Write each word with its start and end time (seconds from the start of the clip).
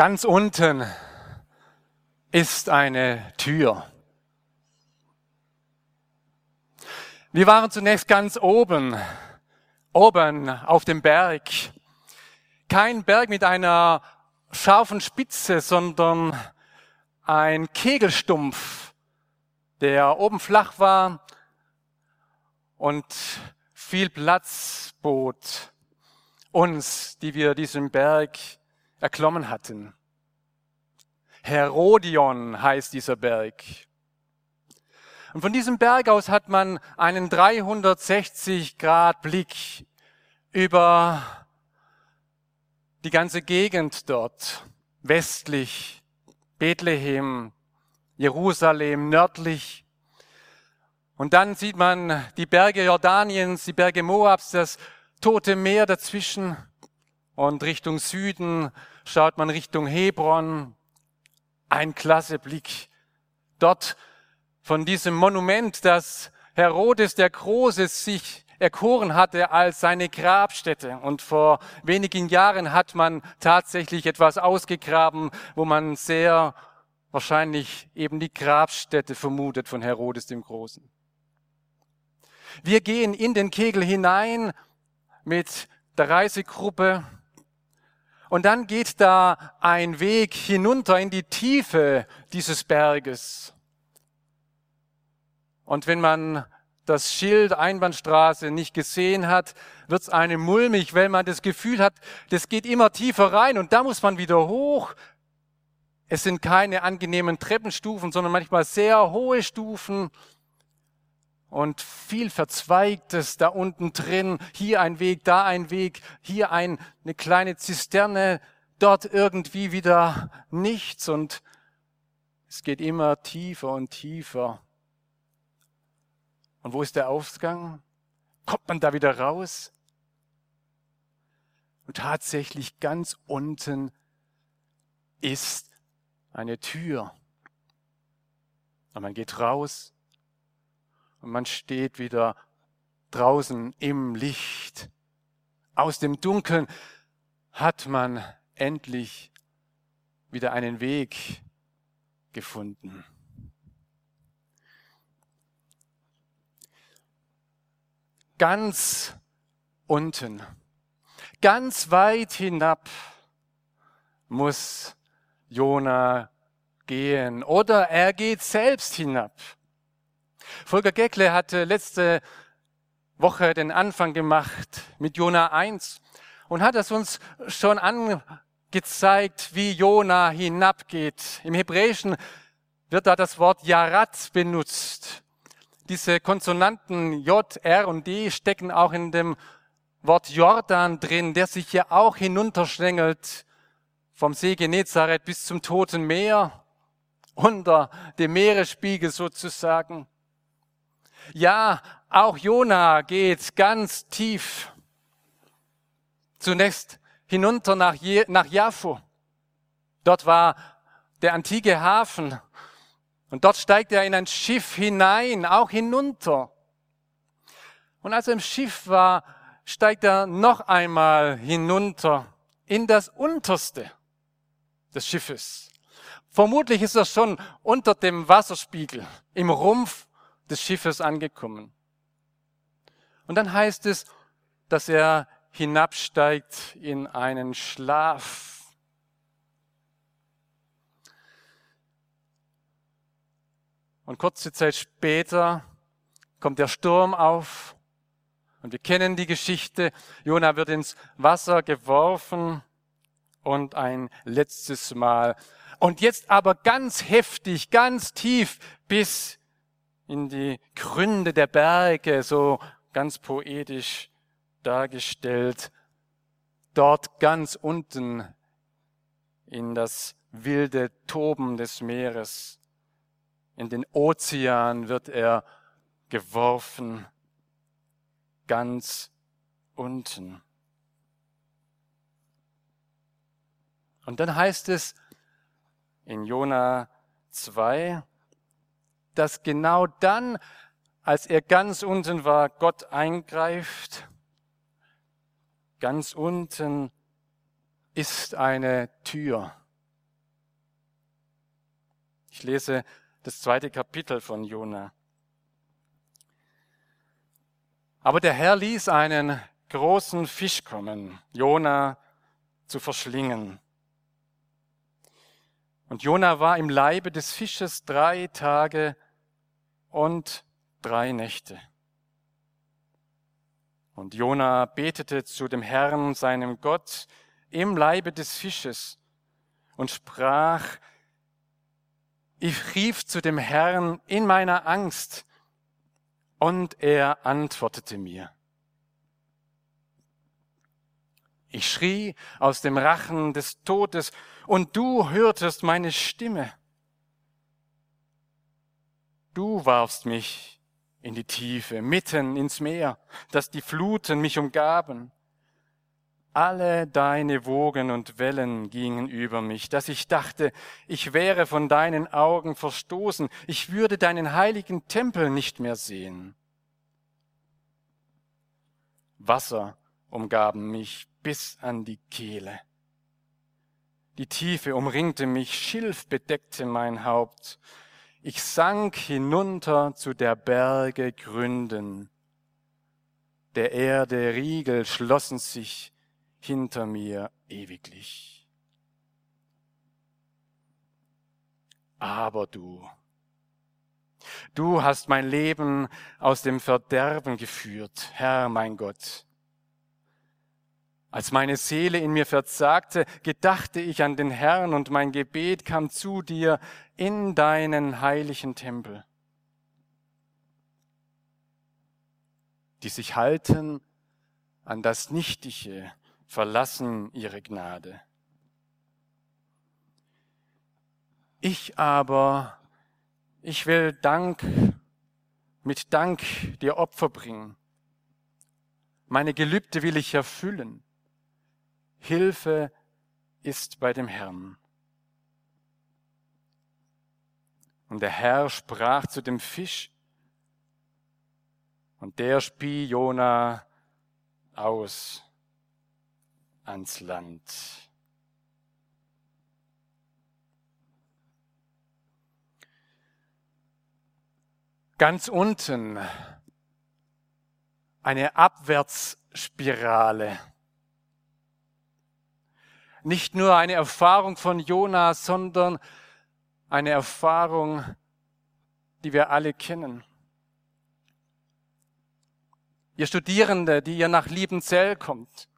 Ganz 0.00 0.24
unten 0.24 0.82
ist 2.32 2.70
eine 2.70 3.34
Tür. 3.36 3.84
Wir 7.32 7.46
waren 7.46 7.70
zunächst 7.70 8.08
ganz 8.08 8.38
oben, 8.38 8.96
oben 9.92 10.48
auf 10.48 10.86
dem 10.86 11.02
Berg. 11.02 11.50
Kein 12.70 13.04
Berg 13.04 13.28
mit 13.28 13.44
einer 13.44 14.00
scharfen 14.50 15.02
Spitze, 15.02 15.60
sondern 15.60 16.32
ein 17.26 17.70
Kegelstumpf, 17.74 18.94
der 19.82 20.18
oben 20.18 20.40
flach 20.40 20.78
war 20.78 21.26
und 22.78 23.04
viel 23.74 24.08
Platz 24.08 24.94
bot 25.02 25.74
uns, 26.52 27.18
die 27.18 27.34
wir 27.34 27.54
diesen 27.54 27.90
Berg 27.90 28.38
erklommen 29.00 29.48
hatten. 29.48 29.94
Herodion 31.42 32.60
heißt 32.60 32.92
dieser 32.92 33.16
Berg. 33.16 33.64
Und 35.32 35.40
von 35.42 35.52
diesem 35.52 35.78
Berg 35.78 36.08
aus 36.08 36.28
hat 36.28 36.48
man 36.48 36.78
einen 36.96 37.28
360 37.28 38.78
Grad 38.78 39.22
Blick 39.22 39.86
über 40.52 41.22
die 43.04 43.10
ganze 43.10 43.40
Gegend 43.40 44.10
dort, 44.10 44.66
westlich, 45.02 46.02
Bethlehem, 46.58 47.52
Jerusalem, 48.16 49.08
nördlich. 49.08 49.86
Und 51.16 51.32
dann 51.32 51.54
sieht 51.54 51.76
man 51.76 52.26
die 52.36 52.46
Berge 52.46 52.84
Jordaniens, 52.84 53.64
die 53.64 53.72
Berge 53.72 54.02
Moabs, 54.02 54.50
das 54.50 54.76
Tote 55.20 55.56
Meer 55.56 55.86
dazwischen 55.86 56.56
und 57.34 57.62
Richtung 57.62 57.98
Süden 57.98 58.70
schaut 59.10 59.38
man 59.38 59.50
Richtung 59.50 59.86
Hebron. 59.86 60.74
Ein 61.68 61.94
klasse 61.94 62.38
Blick. 62.38 62.88
Dort 63.58 63.96
von 64.62 64.84
diesem 64.84 65.14
Monument, 65.14 65.84
das 65.84 66.30
Herodes 66.54 67.14
der 67.14 67.30
Große 67.30 67.88
sich 67.88 68.44
erkoren 68.58 69.14
hatte 69.14 69.50
als 69.50 69.80
seine 69.80 70.08
Grabstätte. 70.08 70.98
Und 70.98 71.22
vor 71.22 71.58
wenigen 71.82 72.28
Jahren 72.28 72.72
hat 72.72 72.94
man 72.94 73.22
tatsächlich 73.40 74.06
etwas 74.06 74.38
ausgegraben, 74.38 75.30
wo 75.54 75.64
man 75.64 75.96
sehr 75.96 76.54
wahrscheinlich 77.10 77.88
eben 77.94 78.20
die 78.20 78.32
Grabstätte 78.32 79.14
vermutet 79.14 79.68
von 79.68 79.82
Herodes 79.82 80.26
dem 80.26 80.42
Großen. 80.42 80.88
Wir 82.62 82.80
gehen 82.80 83.14
in 83.14 83.34
den 83.34 83.50
Kegel 83.50 83.84
hinein 83.84 84.52
mit 85.24 85.68
der 85.96 86.10
Reisegruppe 86.10 87.04
und 88.30 88.44
dann 88.44 88.68
geht 88.68 89.00
da 89.00 89.54
ein 89.60 89.98
Weg 89.98 90.34
hinunter 90.34 90.98
in 90.98 91.10
die 91.10 91.24
Tiefe 91.24 92.06
dieses 92.32 92.62
Berges. 92.64 93.52
Und 95.64 95.88
wenn 95.88 96.00
man 96.00 96.44
das 96.86 97.12
Schild 97.12 97.52
Einbahnstraße 97.52 98.52
nicht 98.52 98.72
gesehen 98.72 99.26
hat, 99.26 99.54
wird's 99.88 100.08
einem 100.08 100.40
mulmig, 100.40 100.94
weil 100.94 101.08
man 101.08 101.26
das 101.26 101.42
Gefühl 101.42 101.80
hat, 101.80 101.94
das 102.30 102.48
geht 102.48 102.66
immer 102.66 102.92
tiefer 102.92 103.32
rein 103.32 103.58
und 103.58 103.72
da 103.72 103.82
muss 103.82 104.00
man 104.00 104.16
wieder 104.16 104.46
hoch. 104.46 104.94
Es 106.06 106.22
sind 106.22 106.40
keine 106.40 106.84
angenehmen 106.84 107.40
Treppenstufen, 107.40 108.12
sondern 108.12 108.32
manchmal 108.32 108.64
sehr 108.64 109.10
hohe 109.10 109.42
Stufen 109.42 110.08
und 111.50 111.80
viel 111.80 112.30
Verzweigtes 112.30 113.36
da 113.36 113.48
unten 113.48 113.92
drin. 113.92 114.38
Hier 114.54 114.80
ein 114.80 115.00
Weg, 115.00 115.24
da 115.24 115.44
ein 115.44 115.70
Weg, 115.70 116.00
hier 116.22 116.52
ein, 116.52 116.78
eine 117.04 117.14
kleine 117.14 117.56
Zisterne, 117.56 118.40
dort 118.78 119.04
irgendwie 119.04 119.72
wieder 119.72 120.30
nichts 120.50 121.08
und 121.08 121.42
es 122.48 122.62
geht 122.62 122.80
immer 122.80 123.22
tiefer 123.22 123.72
und 123.72 123.90
tiefer. 123.90 124.62
Und 126.62 126.72
wo 126.72 126.82
ist 126.82 126.96
der 126.96 127.08
Ausgang? 127.08 127.82
Kommt 128.46 128.66
man 128.68 128.80
da 128.80 128.92
wieder 128.92 129.18
raus? 129.18 129.72
Und 131.86 131.96
tatsächlich 131.96 132.78
ganz 132.80 133.16
unten 133.26 133.90
ist 135.20 135.70
eine 136.32 136.58
Tür. 136.58 137.14
Und 138.94 139.02
man 139.02 139.14
geht 139.14 139.38
raus 139.38 139.92
und 141.20 141.30
man 141.30 141.46
steht 141.46 141.98
wieder 141.98 142.36
draußen 143.10 143.74
im 143.78 144.14
Licht. 144.14 144.90
Aus 145.74 145.98
dem 145.98 146.20
Dunkeln 146.20 146.66
hat 147.52 147.86
man 147.86 148.24
endlich 148.54 149.30
wieder 150.30 150.52
einen 150.52 150.80
Weg 150.80 151.42
gefunden. 152.32 153.04
Ganz 158.38 159.14
unten, 159.86 160.42
ganz 161.42 161.90
weit 161.90 162.32
hinab 162.32 162.88
muss 164.28 164.96
Jona 165.48 166.30
gehen 166.86 167.42
oder 167.42 167.90
er 167.90 168.12
geht 168.12 168.40
selbst 168.40 168.94
hinab. 168.94 169.36
Volker 170.64 170.92
Geckle 170.92 171.32
hatte 171.32 171.64
letzte 171.64 172.20
Woche 173.18 173.54
den 173.54 173.70
Anfang 173.70 174.14
gemacht 174.14 174.82
mit 174.98 175.16
Jona 175.16 175.52
1 175.52 176.00
und 176.48 176.62
hat 176.62 176.74
es 176.74 176.90
uns 176.90 177.20
schon 177.48 177.78
angezeigt, 177.78 179.50
wie 179.54 179.72
Jona 179.72 180.30
hinabgeht. 180.30 181.40
Im 181.44 181.54
Hebräischen 181.54 182.16
wird 182.88 183.06
da 183.06 183.16
das 183.16 183.38
Wort 183.38 183.62
Yarat 183.62 184.30
benutzt. 184.32 185.22
Diese 185.88 186.20
Konsonanten 186.20 187.20
J, 187.22 187.56
R 187.62 187.88
und 187.88 188.06
D 188.06 188.30
stecken 188.30 188.70
auch 188.70 188.92
in 188.92 189.12
dem 189.12 189.36
Wort 190.02 190.30
Jordan 190.30 190.98
drin, 190.98 191.34
der 191.34 191.46
sich 191.46 191.72
ja 191.72 191.86
auch 191.90 192.16
hinunterschlängelt 192.16 193.44
vom 194.12 194.34
See 194.34 194.54
Genezareth 194.54 195.24
bis 195.24 195.44
zum 195.44 195.62
Toten 195.62 196.02
Meer, 196.02 196.64
unter 197.34 197.90
dem 198.18 198.32
Meeresspiegel 198.32 199.10
sozusagen. 199.10 200.06
Ja, 201.32 201.82
auch 202.08 202.36
Jona 202.36 203.02
geht 203.02 203.54
ganz 203.54 204.06
tief. 204.08 204.72
Zunächst 206.38 206.98
hinunter 207.26 207.76
nach, 207.76 207.94
Je 207.94 208.24
nach 208.28 208.46
Jaffo. 208.46 209.00
Dort 210.04 210.26
war 210.26 210.56
der 211.22 211.34
antike 211.34 211.80
Hafen. 211.80 212.40
Und 213.30 213.44
dort 213.44 213.56
steigt 213.56 213.92
er 213.92 214.04
in 214.04 214.14
ein 214.14 214.26
Schiff 214.26 214.74
hinein, 214.74 215.46
auch 215.46 215.70
hinunter. 215.70 216.50
Und 218.02 218.12
als 218.12 218.26
er 218.26 218.32
im 218.32 218.40
Schiff 218.40 218.88
war, 218.88 219.24
steigt 219.64 220.02
er 220.02 220.26
noch 220.26 220.60
einmal 220.60 221.36
hinunter 221.36 222.26
in 222.66 222.86
das 222.86 223.08
Unterste 223.08 223.90
des 224.94 225.06
Schiffes. 225.06 225.70
Vermutlich 226.28 226.82
ist 226.82 226.96
er 226.96 227.04
schon 227.04 227.38
unter 227.62 227.94
dem 227.94 228.28
Wasserspiegel, 228.28 229.06
im 229.34 229.50
Rumpf 229.50 230.06
des 230.50 230.60
Schiffes 230.60 231.00
angekommen. 231.00 231.72
Und 233.26 233.36
dann 233.36 233.52
heißt 233.52 233.86
es, 233.86 234.04
dass 234.68 234.88
er 234.88 235.28
hinabsteigt 235.50 236.76
in 236.80 237.06
einen 237.06 237.54
Schlaf. 237.54 238.74
Und 244.04 244.18
kurze 244.18 244.52
Zeit 244.52 244.74
später 244.74 245.64
kommt 246.40 246.58
der 246.58 246.68
Sturm 246.68 247.14
auf 247.14 247.76
und 248.62 248.72
wir 248.72 248.78
kennen 248.78 249.16
die 249.16 249.26
Geschichte. 249.26 249.92
Jona 250.24 250.56
wird 250.56 250.68
ins 250.68 250.96
Wasser 251.16 251.62
geworfen 251.62 252.62
und 253.42 253.74
ein 253.74 254.10
letztes 254.24 254.94
Mal. 254.94 255.36
Und 255.78 256.00
jetzt 256.00 256.30
aber 256.30 256.54
ganz 256.54 257.08
heftig, 257.08 257.70
ganz 257.70 258.12
tief 258.12 258.58
bis 258.88 259.39
in 260.10 260.28
die 260.28 260.58
Gründe 260.74 261.32
der 261.32 261.46
Berge, 261.46 262.24
so 262.24 262.58
ganz 262.92 263.18
poetisch 263.18 264.10
dargestellt. 264.64 265.70
Dort 266.74 267.20
ganz 267.20 267.54
unten 267.54 268.26
in 269.46 269.76
das 269.76 270.16
wilde 270.32 270.90
Toben 271.06 271.56
des 271.56 271.80
Meeres. 271.80 272.58
In 273.54 273.68
den 273.68 273.86
Ozean 273.92 274.88
wird 274.88 275.08
er 275.08 275.44
geworfen, 276.08 277.06
ganz 278.48 279.12
unten. 279.76 280.42
Und 284.06 284.18
dann 284.18 284.34
heißt 284.34 284.70
es 284.70 284.96
in 286.04 286.24
Jona 286.24 286.88
2, 287.30 288.02
dass 289.20 289.42
genau 289.42 289.86
dann, 289.86 290.38
als 291.02 291.26
er 291.26 291.42
ganz 291.42 291.82
unten 291.82 292.24
war, 292.24 292.48
Gott 292.48 292.84
eingreift. 292.90 294.08
Ganz 295.78 296.14
unten 296.14 296.90
ist 297.92 298.34
eine 298.34 298.88
Tür. 299.04 299.54
Ich 302.30 302.44
lese 302.44 302.82
das 303.22 303.42
zweite 303.42 303.70
Kapitel 303.70 304.22
von 304.22 304.42
Jona. 304.42 304.90
Aber 308.00 308.20
der 308.20 308.32
Herr 308.32 308.56
ließ 308.56 308.88
einen 308.88 309.38
großen 309.68 310.26
Fisch 310.26 310.64
kommen, 310.64 311.18
Jona 311.34 311.98
zu 312.68 312.80
verschlingen. 312.80 313.60
Und 315.90 316.04
Jona 316.04 316.40
war 316.40 316.56
im 316.56 316.70
Leibe 316.70 317.12
des 317.12 317.32
Fisches 317.32 317.84
drei 317.84 318.28
Tage 318.28 318.96
und 319.90 320.44
drei 320.82 321.12
Nächte. 321.12 321.60
Und 323.94 324.14
Jona 324.14 324.64
betete 324.64 325.24
zu 325.24 325.48
dem 325.48 325.62
Herrn, 325.62 326.14
seinem 326.14 326.60
Gott, 326.60 327.06
im 327.50 327.76
Leibe 327.76 328.12
des 328.12 328.36
Fisches 328.36 328.98
und 329.76 329.90
sprach, 329.90 330.64
ich 332.38 332.74
rief 332.74 333.04
zu 333.04 333.20
dem 333.20 333.36
Herrn 333.36 334.00
in 334.06 334.26
meiner 334.26 334.66
Angst 334.66 335.26
und 336.38 336.82
er 336.82 337.26
antwortete 337.26 337.98
mir. 337.98 338.30
Ich 341.48 341.70
schrie 341.70 342.14
aus 342.38 342.62
dem 342.62 342.78
Rachen 342.78 343.34
des 343.34 343.62
Todes 343.64 344.12
und 344.46 344.76
du 344.76 345.10
hörtest 345.10 345.62
meine 345.62 345.92
Stimme. 345.92 346.52
Du 349.40 349.64
warfst 349.64 350.04
mich 350.04 350.60
in 351.00 351.14
die 351.14 351.24
Tiefe, 351.24 351.80
mitten 351.80 352.36
ins 352.36 352.60
Meer, 352.60 352.98
dass 353.30 353.48
die 353.48 353.62
Fluten 353.62 354.20
mich 354.20 354.38
umgaben. 354.38 355.12
Alle 356.34 356.86
deine 356.86 357.46
Wogen 357.46 357.90
und 357.90 358.18
Wellen 358.18 358.68
gingen 358.68 359.08
über 359.08 359.40
mich, 359.40 359.70
dass 359.70 359.88
ich 359.88 360.08
dachte, 360.08 360.52
ich 360.88 361.14
wäre 361.14 361.46
von 361.46 361.70
deinen 361.70 362.06
Augen 362.06 362.54
verstoßen, 362.54 363.30
ich 363.46 363.72
würde 363.72 363.96
deinen 363.96 364.34
heiligen 364.34 364.86
Tempel 364.88 365.30
nicht 365.30 365.58
mehr 365.58 365.76
sehen. 365.76 366.34
Wasser 369.16 369.78
umgaben 370.10 370.70
mich 370.70 371.08
bis 371.22 371.56
an 371.62 371.86
die 371.86 371.98
Kehle. 372.10 372.60
Die 374.18 374.26
Tiefe 374.26 374.76
umringte 374.76 375.24
mich, 375.24 375.54
Schilf 375.54 376.06
bedeckte 376.08 376.66
mein 376.66 377.06
Haupt. 377.06 377.58
Ich 378.22 378.42
sank 378.42 378.96
hinunter 378.96 379.94
zu 379.94 380.12
der 380.12 380.36
Berge 380.36 381.12
Gründen. 381.12 382.10
Der 383.54 383.72
Erde 383.72 384.34
Riegel 384.34 384.84
schlossen 384.84 385.38
sich 385.38 385.92
hinter 386.38 386.84
mir 386.84 387.30
ewiglich. 387.48 388.46
Aber 391.98 392.46
du, 392.46 392.86
du 394.54 394.82
hast 394.82 395.08
mein 395.08 395.28
Leben 395.28 395.88
aus 396.18 396.42
dem 396.42 396.60
Verderben 396.60 397.38
geführt, 397.38 398.10
Herr 398.12 398.50
mein 398.50 398.76
Gott. 398.76 399.26
Als 401.10 401.32
meine 401.32 401.56
Seele 401.56 401.98
in 401.98 402.12
mir 402.12 402.24
verzagte, 402.24 403.04
gedachte 403.22 403.80
ich 403.80 404.02
an 404.02 404.16
den 404.16 404.30
Herrn 404.30 404.74
und 404.74 404.90
mein 404.90 405.10
Gebet 405.10 405.64
kam 405.64 405.90
zu 405.90 406.22
dir 406.22 406.60
in 406.96 407.34
deinen 407.34 408.00
heiligen 408.00 408.54
Tempel. 408.54 409.04
Die 412.84 412.88
sich 412.88 413.16
halten 413.16 413.80
an 414.64 414.82
das 414.82 415.10
Nichtige, 415.10 415.92
verlassen 416.26 417.10
ihre 417.12 417.42
Gnade. 417.42 418.00
Ich 421.40 421.76
aber, 421.76 422.56
ich 423.42 423.66
will 423.66 423.92
Dank, 423.94 424.44
mit 425.64 425.92
Dank 425.92 426.22
dir 426.60 426.76
Opfer 426.76 427.08
bringen. 427.08 427.56
Meine 429.08 429.34
Gelübde 429.34 429.82
will 429.82 429.96
ich 429.96 430.14
erfüllen. 430.14 430.84
Hilfe 432.00 432.72
ist 433.42 433.78
bei 433.78 433.92
dem 433.92 434.08
Herrn. 434.08 434.56
Und 437.88 438.00
der 438.00 438.10
Herr 438.10 438.50
sprach 438.50 439.06
zu 439.06 439.22
dem 439.22 439.38
Fisch, 439.38 439.92
und 442.00 442.18
der 442.18 442.40
spie 442.40 442.86
Jona 442.86 443.64
aus 444.54 445.22
ans 446.64 447.00
Land. 447.00 447.90
Ganz 454.96 455.28
unten 455.28 455.98
eine 458.02 458.34
Abwärtsspirale 458.36 460.38
nicht 463.02 463.34
nur 463.34 463.56
eine 463.56 463.74
Erfahrung 463.74 464.36
von 464.36 464.58
Jona, 464.58 465.14
sondern 465.14 465.78
eine 466.68 466.90
Erfahrung, 466.90 467.84
die 469.02 469.12
wir 469.12 469.30
alle 469.30 469.52
kennen. 469.52 470.04
Ihr 472.96 473.06
Studierende, 473.06 473.82
die 473.82 473.96
ihr 473.96 474.08
nach 474.08 474.26
Liebenzell 474.26 474.96
kommt. 474.96 475.48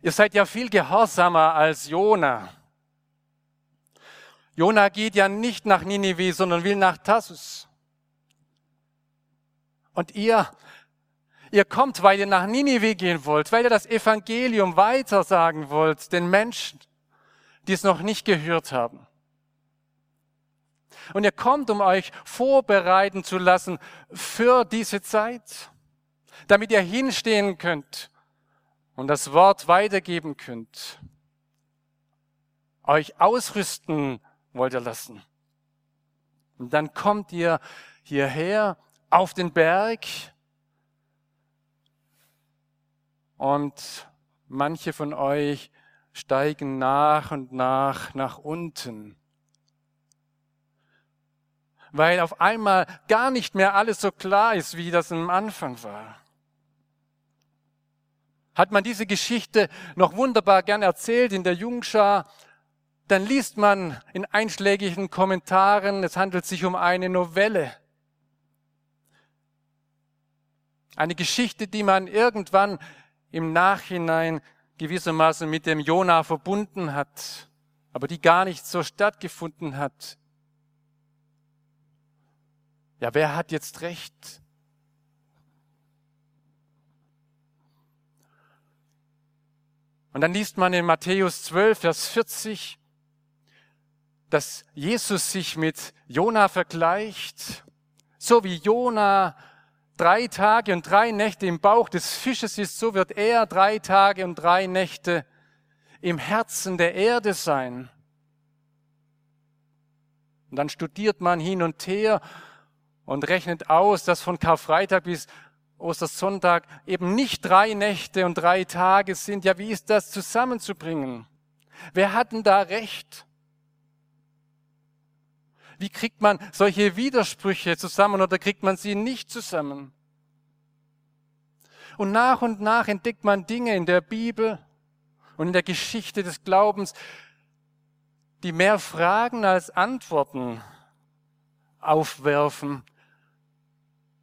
Ihr 0.00 0.12
seid 0.12 0.34
ja 0.34 0.46
viel 0.46 0.70
gehorsamer 0.70 1.54
als 1.54 1.88
Jona. 1.88 2.48
Jona 4.54 4.88
geht 4.88 5.16
ja 5.16 5.28
nicht 5.28 5.66
nach 5.66 5.82
Ninive, 5.82 6.32
sondern 6.32 6.64
will 6.64 6.76
nach 6.76 6.98
Tassus. 6.98 7.68
Und 9.92 10.14
ihr 10.14 10.50
Ihr 11.50 11.64
kommt, 11.64 12.02
weil 12.02 12.18
ihr 12.18 12.26
nach 12.26 12.46
Ninive 12.46 12.94
gehen 12.94 13.24
wollt, 13.24 13.52
weil 13.52 13.64
ihr 13.64 13.70
das 13.70 13.86
Evangelium 13.86 14.76
weiter 14.76 15.22
sagen 15.22 15.70
wollt, 15.70 16.12
den 16.12 16.28
Menschen, 16.28 16.80
die 17.66 17.72
es 17.72 17.82
noch 17.82 18.02
nicht 18.02 18.24
gehört 18.24 18.72
haben. 18.72 19.06
Und 21.14 21.24
ihr 21.24 21.32
kommt, 21.32 21.70
um 21.70 21.80
euch 21.80 22.10
vorbereiten 22.24 23.22
zu 23.22 23.38
lassen 23.38 23.78
für 24.12 24.64
diese 24.64 25.00
Zeit, 25.00 25.70
damit 26.48 26.72
ihr 26.72 26.80
hinstehen 26.80 27.58
könnt 27.58 28.10
und 28.96 29.08
das 29.08 29.32
Wort 29.32 29.68
weitergeben 29.68 30.36
könnt. 30.36 31.00
Euch 32.82 33.20
ausrüsten 33.20 34.20
wollt 34.52 34.74
ihr 34.74 34.80
lassen. 34.80 35.22
Und 36.58 36.72
dann 36.72 36.92
kommt 36.94 37.32
ihr 37.32 37.60
hierher 38.02 38.78
auf 39.10 39.34
den 39.34 39.52
Berg 39.52 40.06
und 43.36 44.08
manche 44.48 44.92
von 44.92 45.12
euch 45.14 45.70
steigen 46.12 46.78
nach 46.78 47.30
und 47.30 47.52
nach 47.52 48.14
nach 48.14 48.38
unten. 48.38 49.16
Weil 51.92 52.20
auf 52.20 52.40
einmal 52.40 52.86
gar 53.08 53.30
nicht 53.30 53.54
mehr 53.54 53.74
alles 53.74 54.00
so 54.00 54.10
klar 54.10 54.54
ist, 54.54 54.76
wie 54.76 54.90
das 54.90 55.12
am 55.12 55.30
Anfang 55.30 55.82
war. 55.82 56.16
Hat 58.54 58.72
man 58.72 58.82
diese 58.82 59.06
Geschichte 59.06 59.68
noch 59.94 60.16
wunderbar 60.16 60.62
gern 60.62 60.82
erzählt 60.82 61.32
in 61.32 61.44
der 61.44 61.54
Jungschar, 61.54 62.26
dann 63.08 63.24
liest 63.24 63.56
man 63.56 64.00
in 64.14 64.24
einschlägigen 64.24 65.10
Kommentaren, 65.10 66.02
es 66.02 66.16
handelt 66.16 66.44
sich 66.44 66.64
um 66.64 66.74
eine 66.74 67.08
Novelle. 67.08 67.76
Eine 70.96 71.14
Geschichte, 71.14 71.68
die 71.68 71.82
man 71.82 72.08
irgendwann 72.08 72.78
im 73.30 73.52
Nachhinein 73.52 74.40
gewissermaßen 74.78 75.48
mit 75.48 75.66
dem 75.66 75.80
Jona 75.80 76.22
verbunden 76.22 76.94
hat, 76.94 77.48
aber 77.92 78.08
die 78.08 78.20
gar 78.20 78.44
nicht 78.44 78.66
so 78.66 78.82
stattgefunden 78.82 79.76
hat. 79.76 80.18
Ja, 83.00 83.12
wer 83.14 83.34
hat 83.36 83.52
jetzt 83.52 83.80
recht? 83.82 84.42
Und 90.12 90.22
dann 90.22 90.32
liest 90.32 90.56
man 90.56 90.72
in 90.72 90.86
Matthäus 90.86 91.42
12, 91.44 91.78
Vers 91.78 92.08
40, 92.08 92.78
dass 94.30 94.64
Jesus 94.72 95.30
sich 95.30 95.58
mit 95.58 95.92
Jona 96.06 96.48
vergleicht. 96.48 97.64
So 98.16 98.42
wie 98.42 98.56
Jona 98.56 99.36
drei 99.96 100.26
Tage 100.26 100.72
und 100.72 100.88
drei 100.88 101.10
Nächte 101.10 101.46
im 101.46 101.60
Bauch 101.60 101.88
des 101.88 102.14
Fisches 102.14 102.58
ist, 102.58 102.78
so 102.78 102.94
wird 102.94 103.12
er 103.12 103.46
drei 103.46 103.78
Tage 103.78 104.24
und 104.24 104.36
drei 104.36 104.66
Nächte 104.66 105.24
im 106.00 106.18
Herzen 106.18 106.78
der 106.78 106.94
Erde 106.94 107.34
sein. 107.34 107.88
Und 110.50 110.56
dann 110.56 110.68
studiert 110.68 111.20
man 111.20 111.40
hin 111.40 111.62
und 111.62 111.86
her 111.86 112.20
und 113.04 113.28
rechnet 113.28 113.68
aus, 113.68 114.04
dass 114.04 114.22
von 114.22 114.38
Karfreitag 114.38 115.04
bis 115.04 115.26
Ostersonntag 115.78 116.64
eben 116.86 117.14
nicht 117.14 117.44
drei 117.44 117.74
Nächte 117.74 118.24
und 118.24 118.34
drei 118.34 118.64
Tage 118.64 119.14
sind. 119.14 119.44
Ja, 119.44 119.58
wie 119.58 119.70
ist 119.70 119.90
das 119.90 120.10
zusammenzubringen? 120.10 121.26
Wer 121.92 122.12
hat 122.12 122.32
denn 122.32 122.42
da 122.42 122.62
recht? 122.62 123.25
Wie 125.78 125.88
kriegt 125.88 126.20
man 126.20 126.38
solche 126.52 126.96
Widersprüche 126.96 127.76
zusammen 127.76 128.20
oder 128.20 128.38
kriegt 128.38 128.62
man 128.62 128.76
sie 128.76 128.94
nicht 128.94 129.30
zusammen? 129.30 129.92
Und 131.98 132.12
nach 132.12 132.42
und 132.42 132.60
nach 132.60 132.88
entdeckt 132.88 133.24
man 133.24 133.46
Dinge 133.46 133.74
in 133.74 133.86
der 133.86 134.00
Bibel 134.00 134.58
und 135.36 135.48
in 135.48 135.52
der 135.52 135.62
Geschichte 135.62 136.22
des 136.22 136.44
Glaubens, 136.44 136.92
die 138.42 138.52
mehr 138.52 138.78
Fragen 138.78 139.44
als 139.44 139.70
Antworten 139.70 140.60
aufwerfen. 141.80 142.84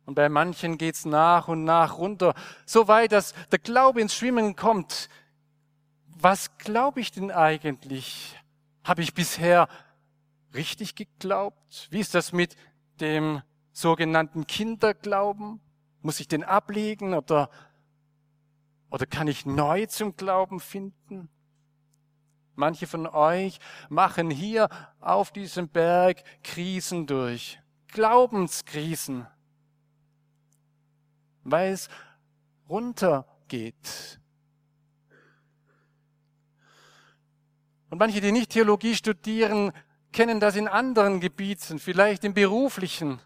Und 0.06 0.16
bei 0.16 0.30
manchen 0.30 0.78
geht's 0.78 1.06
nach 1.06 1.48
und 1.48 1.64
nach 1.64 1.98
runter, 1.98 2.36
so 2.66 2.88
weit, 2.88 3.12
dass 3.12 3.34
der 3.52 3.60
Glaube 3.60 4.02
ins 4.02 4.16
Schwimmen 4.16 4.56
kommt. 4.56 5.10
Was 6.06 6.58
glaube 6.58 7.00
ich 7.00 7.12
denn 7.12 7.32
eigentlich? 7.32 8.38
Habe 8.84 9.02
ich 9.02 9.14
bisher 9.14 9.68
richtig 10.54 10.96
geglaubt? 10.96 11.88
Wie 11.92 12.00
ist 12.00 12.16
das 12.16 12.32
mit 12.32 12.56
dem 13.00 13.42
sogenannten 13.72 14.48
Kinderglauben? 14.48 15.60
Muss 16.02 16.20
ich 16.20 16.28
den 16.28 16.44
ablegen 16.44 17.14
oder, 17.14 17.50
oder 18.90 19.06
kann 19.06 19.28
ich 19.28 19.46
neu 19.46 19.86
zum 19.86 20.16
Glauben 20.16 20.60
finden? 20.60 21.30
Manche 22.56 22.86
von 22.86 23.08
euch 23.08 23.60
machen 23.90 24.30
hier 24.30 24.70
auf 25.00 25.32
diesem 25.32 25.70
Berg 25.70 26.24
Krisen 26.44 27.08
durch. 27.08 27.60
Glaubenskrisen. 27.88 29.26
Weil 31.44 31.74
es 31.74 31.90
runtergeht. 32.70 34.20
Und 37.90 38.00
manche, 38.00 38.22
die 38.22 38.32
nicht 38.32 38.52
Theologie 38.52 38.96
studieren, 38.96 39.72
kennen 40.14 40.40
das 40.40 40.56
in 40.56 40.68
anderen 40.68 41.20
Gebieten, 41.20 41.80
vielleicht 41.80 42.24
im 42.24 42.34
beruflichen, 42.34 43.20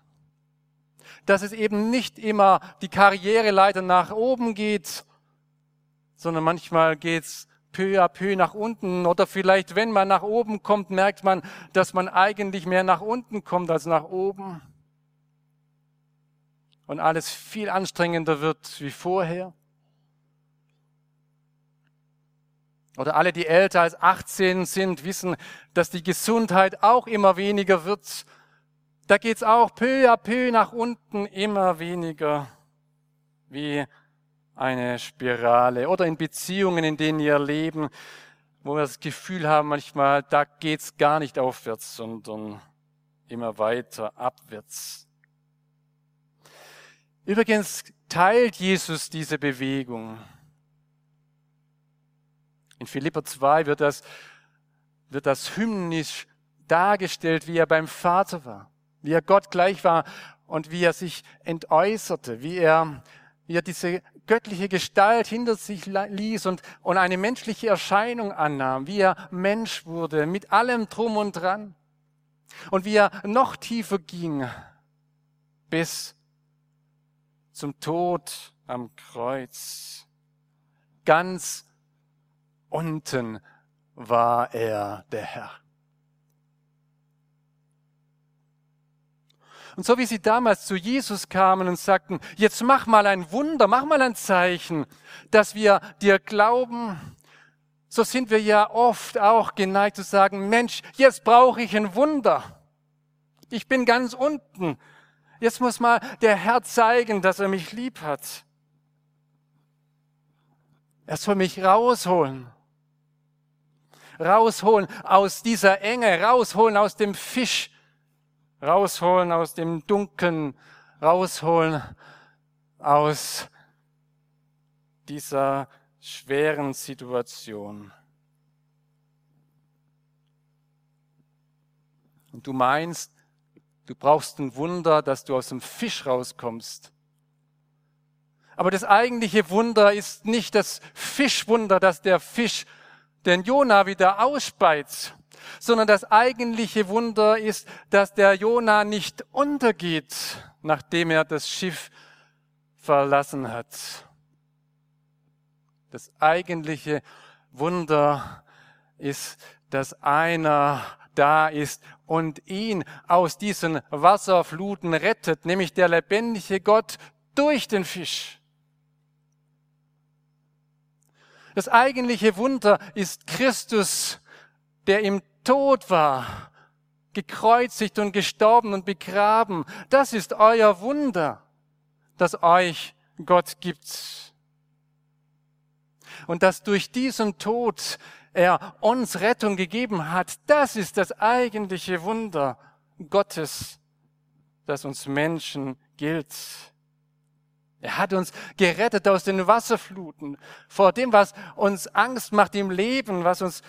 dass 1.25 1.41
es 1.41 1.51
eben 1.51 1.89
nicht 1.89 2.17
immer 2.17 2.61
die 2.81 2.87
Karriereleiter 2.87 3.81
nach 3.81 4.11
oben 4.11 4.55
geht, 4.55 5.05
sondern 6.15 6.43
manchmal 6.43 6.95
geht's 6.95 7.47
peu 7.71 8.01
à 8.03 8.07
peu 8.07 8.35
nach 8.35 8.55
unten 8.55 9.05
oder 9.05 9.27
vielleicht, 9.27 9.75
wenn 9.75 9.91
man 9.91 10.07
nach 10.07 10.23
oben 10.23 10.63
kommt, 10.63 10.89
merkt 10.89 11.23
man, 11.23 11.43
dass 11.73 11.93
man 11.93 12.09
eigentlich 12.09 12.65
mehr 12.65 12.83
nach 12.83 13.01
unten 13.01 13.43
kommt 13.43 13.69
als 13.69 13.85
nach 13.85 14.05
oben 14.05 14.61
und 16.87 16.99
alles 16.99 17.29
viel 17.29 17.69
anstrengender 17.69 18.41
wird 18.41 18.81
wie 18.81 18.89
vorher. 18.89 19.53
Oder 22.97 23.15
alle, 23.15 23.31
die 23.31 23.45
älter 23.45 23.81
als 23.81 23.99
18 24.01 24.65
sind, 24.65 25.05
wissen, 25.05 25.35
dass 25.73 25.91
die 25.91 26.03
Gesundheit 26.03 26.83
auch 26.83 27.05
immer 27.07 27.37
weniger 27.37 27.85
wird. 27.85 28.25
Da 29.05 29.17
geht's 29.19 29.43
auch 29.43 29.73
peu 29.73 30.11
à 30.11 30.17
peu 30.17 30.51
nach 30.51 30.73
unten 30.73 31.27
immer 31.27 31.79
weniger 31.79 32.47
wie 33.49 33.85
eine 34.55 34.97
Spirale. 34.97 35.87
Oder 35.87 36.07
in 36.07 36.17
Beziehungen, 36.17 36.83
in 36.83 36.97
denen 36.97 37.19
ihr 37.19 37.37
Leben, 37.37 37.89
wo 38.63 38.73
wir 38.73 38.81
das 38.81 38.99
Gefühl 38.99 39.47
haben 39.47 39.69
manchmal, 39.69 40.23
da 40.23 40.43
geht's 40.43 40.97
gar 40.97 41.19
nicht 41.19 41.37
aufwärts, 41.37 41.95
sondern 41.95 42.59
immer 43.27 43.59
weiter 43.59 44.17
abwärts. 44.17 45.07
Übrigens 47.25 47.83
teilt 48.09 48.55
Jesus 48.55 49.09
diese 49.09 49.37
Bewegung. 49.37 50.17
In 52.79 52.87
Philippa 52.87 53.23
2 53.23 53.65
wird 53.65 53.81
das, 53.81 54.03
wird 55.09 55.25
das 55.25 55.57
hymnisch 55.57 56.27
dargestellt, 56.67 57.47
wie 57.47 57.57
er 57.57 57.65
beim 57.65 57.87
Vater 57.87 58.45
war, 58.45 58.71
wie 59.01 59.13
er 59.13 59.21
Gott 59.21 59.51
gleich 59.51 59.83
war 59.83 60.03
und 60.45 60.71
wie 60.71 60.83
er 60.83 60.93
sich 60.93 61.23
entäußerte, 61.43 62.41
wie 62.41 62.57
er, 62.57 63.03
wie 63.45 63.55
er 63.55 63.61
diese 63.61 64.01
göttliche 64.27 64.69
Gestalt 64.69 65.27
hinter 65.27 65.55
sich 65.55 65.85
ließ 65.85 66.45
und, 66.45 66.61
und 66.81 66.97
eine 66.97 67.17
menschliche 67.17 67.67
Erscheinung 67.67 68.31
annahm, 68.31 68.87
wie 68.87 68.99
er 68.99 69.29
Mensch 69.31 69.85
wurde, 69.85 70.25
mit 70.25 70.51
allem 70.51 70.87
drum 70.89 71.17
und 71.17 71.33
dran. 71.33 71.75
Und 72.71 72.85
wie 72.85 72.95
er 72.95 73.11
noch 73.25 73.55
tiefer 73.55 73.99
ging, 73.99 74.47
bis 75.69 76.15
zum 77.51 77.79
Tod 77.79 78.53
am 78.67 78.95
Kreuz. 78.95 80.07
Ganz 81.05 81.66
unten 82.69 83.39
war 83.95 84.53
er 84.53 85.05
der 85.11 85.23
Herr. 85.23 85.51
Und 89.75 89.85
so 89.85 89.97
wie 89.97 90.05
sie 90.07 90.19
damals 90.19 90.65
zu 90.65 90.75
Jesus 90.75 91.29
kamen 91.29 91.67
und 91.67 91.77
sagten, 91.77 92.19
jetzt 92.35 92.63
mach 92.63 92.87
mal 92.87 93.05
ein 93.05 93.31
Wunder, 93.31 93.67
mach 93.67 93.85
mal 93.85 94.01
ein 94.01 94.15
Zeichen, 94.15 94.87
dass 95.29 95.53
wir 95.53 95.81
dir 96.01 96.17
glauben, 96.17 96.99
so 97.87 98.03
sind 98.03 98.31
wir 98.31 98.41
ja 98.41 98.69
oft 98.71 99.19
auch 99.19 99.53
geneigt 99.53 99.95
zu 99.95 100.03
sagen, 100.03 100.49
Mensch, 100.49 100.81
jetzt 100.95 101.23
brauche 101.23 101.61
ich 101.61 101.75
ein 101.77 101.93
Wunder. 101.93 102.43
Ich 103.49 103.67
bin 103.67 103.85
ganz 103.85 104.13
unten. 104.13 104.77
Jetzt 105.39 105.61
muss 105.61 105.79
mal 105.79 105.99
der 106.21 106.35
Herr 106.35 106.63
zeigen, 106.63 107.21
dass 107.21 107.39
er 107.39 107.47
mich 107.47 107.71
lieb 107.71 108.01
hat. 108.01 108.45
Er 111.05 111.17
soll 111.17 111.35
mich 111.35 111.63
rausholen 111.63 112.51
rausholen 114.19 114.87
aus 115.03 115.43
dieser 115.43 115.81
Enge, 115.81 116.21
rausholen 116.21 116.77
aus 116.77 116.95
dem 116.95 117.13
Fisch, 117.15 117.71
rausholen 118.61 119.31
aus 119.31 119.53
dem 119.53 119.85
Dunkeln, 119.85 120.57
rausholen 121.01 121.81
aus 122.79 123.47
dieser 125.07 125.67
schweren 125.99 126.73
Situation. 126.73 127.91
Und 132.31 132.45
du 132.45 132.53
meinst, 132.53 133.11
du 133.85 133.95
brauchst 133.95 134.39
ein 134.39 134.55
Wunder, 134.55 135.01
dass 135.01 135.23
du 135.23 135.35
aus 135.35 135.49
dem 135.49 135.61
Fisch 135.61 136.05
rauskommst. 136.05 136.91
Aber 138.55 138.71
das 138.71 138.83
eigentliche 138.83 139.49
Wunder 139.49 139.93
ist 139.93 140.25
nicht 140.25 140.55
das 140.55 140.81
Fischwunder, 140.93 141.79
dass 141.79 142.01
der 142.01 142.19
Fisch 142.19 142.65
den 143.25 143.43
Jona 143.43 143.85
wieder 143.85 144.23
ausspeit, 144.23 145.15
sondern 145.59 145.87
das 145.87 146.03
eigentliche 146.03 146.87
Wunder 146.87 147.37
ist, 147.37 147.67
dass 147.89 148.13
der 148.13 148.33
Jona 148.35 148.83
nicht 148.83 149.25
untergeht, 149.31 150.15
nachdem 150.61 151.11
er 151.11 151.25
das 151.25 151.49
Schiff 151.49 151.89
verlassen 152.77 153.51
hat. 153.51 153.67
Das 155.91 156.11
eigentliche 156.19 157.01
Wunder 157.51 158.43
ist, 158.97 159.39
dass 159.69 159.93
einer 160.01 160.83
da 161.15 161.47
ist 161.47 161.81
und 162.05 162.47
ihn 162.47 162.83
aus 163.07 163.37
diesen 163.37 163.81
Wasserfluten 163.89 164.93
rettet, 164.93 165.45
nämlich 165.45 165.73
der 165.73 165.89
lebendige 165.89 166.61
Gott 166.61 166.97
durch 167.35 167.67
den 167.67 167.83
Fisch. 167.83 168.39
Das 171.57 171.67
eigentliche 171.67 172.37
Wunder 172.37 172.77
ist 172.93 173.25
Christus, 173.25 174.21
der 174.85 175.01
im 175.01 175.23
Tod 175.43 175.89
war, 175.89 176.51
gekreuzigt 177.13 177.97
und 177.97 178.11
gestorben 178.11 178.75
und 178.75 178.85
begraben. 178.85 179.65
Das 179.89 180.13
ist 180.13 180.33
euer 180.33 180.81
Wunder, 180.81 181.41
das 182.15 182.43
euch 182.43 182.93
Gott 183.25 183.59
gibt. 183.59 184.35
Und 186.27 186.43
dass 186.43 186.61
durch 186.61 186.91
diesen 186.91 187.39
Tod 187.39 187.97
er 188.33 188.75
uns 188.79 189.19
Rettung 189.19 189.55
gegeben 189.55 190.11
hat, 190.11 190.35
das 190.45 190.75
ist 190.75 190.95
das 190.97 191.11
eigentliche 191.11 192.03
Wunder 192.03 192.59
Gottes, 193.09 193.79
das 194.67 194.85
uns 194.85 195.07
Menschen 195.07 195.75
gilt. 195.97 196.35
Er 197.79 197.97
hat 197.97 198.13
uns 198.13 198.31
gerettet 198.57 199.07
aus 199.07 199.23
den 199.23 199.45
Wasserfluten, 199.45 200.37
vor 200.67 200.91
dem, 200.91 201.13
was 201.13 201.33
uns 201.55 201.87
Angst 201.87 202.33
macht 202.33 202.55
im 202.55 202.71
Leben, 202.71 203.23
was 203.23 203.41
uns, 203.41 203.61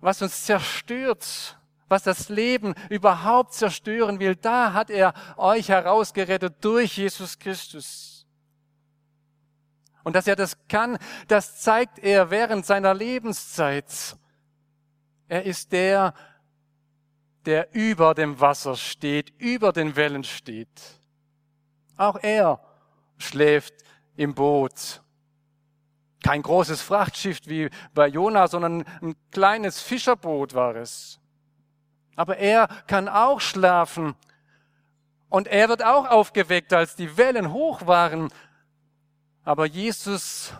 was 0.00 0.20
uns 0.20 0.44
zerstört, 0.44 1.58
was 1.88 2.02
das 2.02 2.28
Leben 2.28 2.74
überhaupt 2.90 3.54
zerstören 3.54 4.20
will. 4.20 4.36
Da 4.36 4.72
hat 4.72 4.90
er 4.90 5.14
euch 5.36 5.68
herausgerettet 5.68 6.56
durch 6.60 6.98
Jesus 6.98 7.38
Christus. 7.38 8.26
Und 10.04 10.14
dass 10.14 10.26
er 10.26 10.36
das 10.36 10.56
kann, 10.68 10.98
das 11.26 11.60
zeigt 11.60 11.98
er 11.98 12.30
während 12.30 12.66
seiner 12.66 12.94
Lebenszeit. 12.94 14.16
Er 15.28 15.44
ist 15.44 15.72
der, 15.72 16.14
der 17.46 17.74
über 17.74 18.14
dem 18.14 18.38
Wasser 18.38 18.76
steht, 18.76 19.32
über 19.38 19.72
den 19.72 19.96
Wellen 19.96 20.24
steht. 20.24 21.00
Auch 21.96 22.16
er 22.22 22.60
schläft 23.18 23.74
im 24.16 24.34
Boot. 24.34 25.02
Kein 26.22 26.42
großes 26.42 26.82
Frachtschiff 26.82 27.40
wie 27.44 27.70
bei 27.94 28.08
Jona, 28.08 28.48
sondern 28.48 28.84
ein 29.00 29.14
kleines 29.30 29.80
Fischerboot 29.80 30.54
war 30.54 30.74
es. 30.76 31.20
Aber 32.16 32.38
er 32.38 32.68
kann 32.86 33.08
auch 33.08 33.40
schlafen. 33.40 34.14
Und 35.28 35.48
er 35.48 35.68
wird 35.68 35.84
auch 35.84 36.08
aufgeweckt, 36.08 36.72
als 36.72 36.96
die 36.96 37.16
Wellen 37.16 37.52
hoch 37.52 37.86
waren. 37.86 38.30
Aber 39.44 39.66
Jesus 39.66 40.54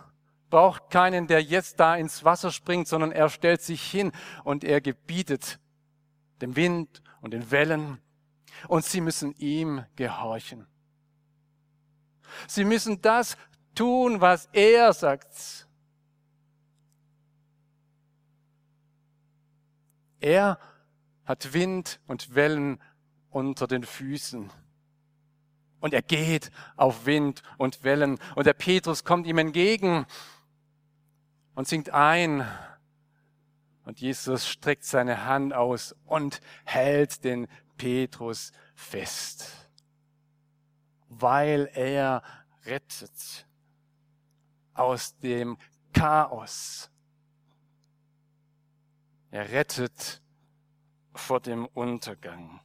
braucht 0.50 0.90
keinen, 0.90 1.26
der 1.26 1.42
jetzt 1.42 1.80
da 1.80 1.96
ins 1.96 2.24
Wasser 2.24 2.52
springt, 2.52 2.86
sondern 2.86 3.10
er 3.10 3.28
stellt 3.30 3.62
sich 3.62 3.82
hin 3.82 4.12
und 4.44 4.64
er 4.64 4.80
gebietet 4.80 5.58
dem 6.40 6.56
Wind 6.56 7.02
und 7.20 7.32
den 7.32 7.50
Wellen. 7.50 7.98
Und 8.68 8.84
sie 8.84 9.00
müssen 9.00 9.34
ihm 9.36 9.84
gehorchen. 9.96 10.66
Sie 12.46 12.64
müssen 12.64 13.00
das 13.02 13.36
tun, 13.74 14.20
was 14.20 14.48
er 14.52 14.92
sagt. 14.92 15.68
Er 20.20 20.58
hat 21.24 21.52
Wind 21.52 22.00
und 22.06 22.34
Wellen 22.34 22.80
unter 23.30 23.66
den 23.66 23.84
Füßen. 23.84 24.50
Und 25.80 25.94
er 25.94 26.02
geht 26.02 26.50
auf 26.76 27.06
Wind 27.06 27.42
und 27.58 27.84
Wellen. 27.84 28.18
Und 28.34 28.46
der 28.46 28.54
Petrus 28.54 29.04
kommt 29.04 29.26
ihm 29.26 29.38
entgegen 29.38 30.06
und 31.54 31.68
singt 31.68 31.90
ein. 31.90 32.46
Und 33.84 34.00
Jesus 34.00 34.48
streckt 34.48 34.84
seine 34.84 35.26
Hand 35.26 35.52
aus 35.52 35.94
und 36.06 36.40
hält 36.64 37.22
den 37.24 37.46
Petrus 37.76 38.52
fest 38.74 39.65
weil 41.20 41.70
er 41.74 42.22
rettet 42.64 43.46
aus 44.74 45.16
dem 45.18 45.56
Chaos. 45.92 46.90
Er 49.30 49.50
rettet 49.50 50.20
vor 51.14 51.40
dem 51.40 51.66
Untergang. 51.66 52.60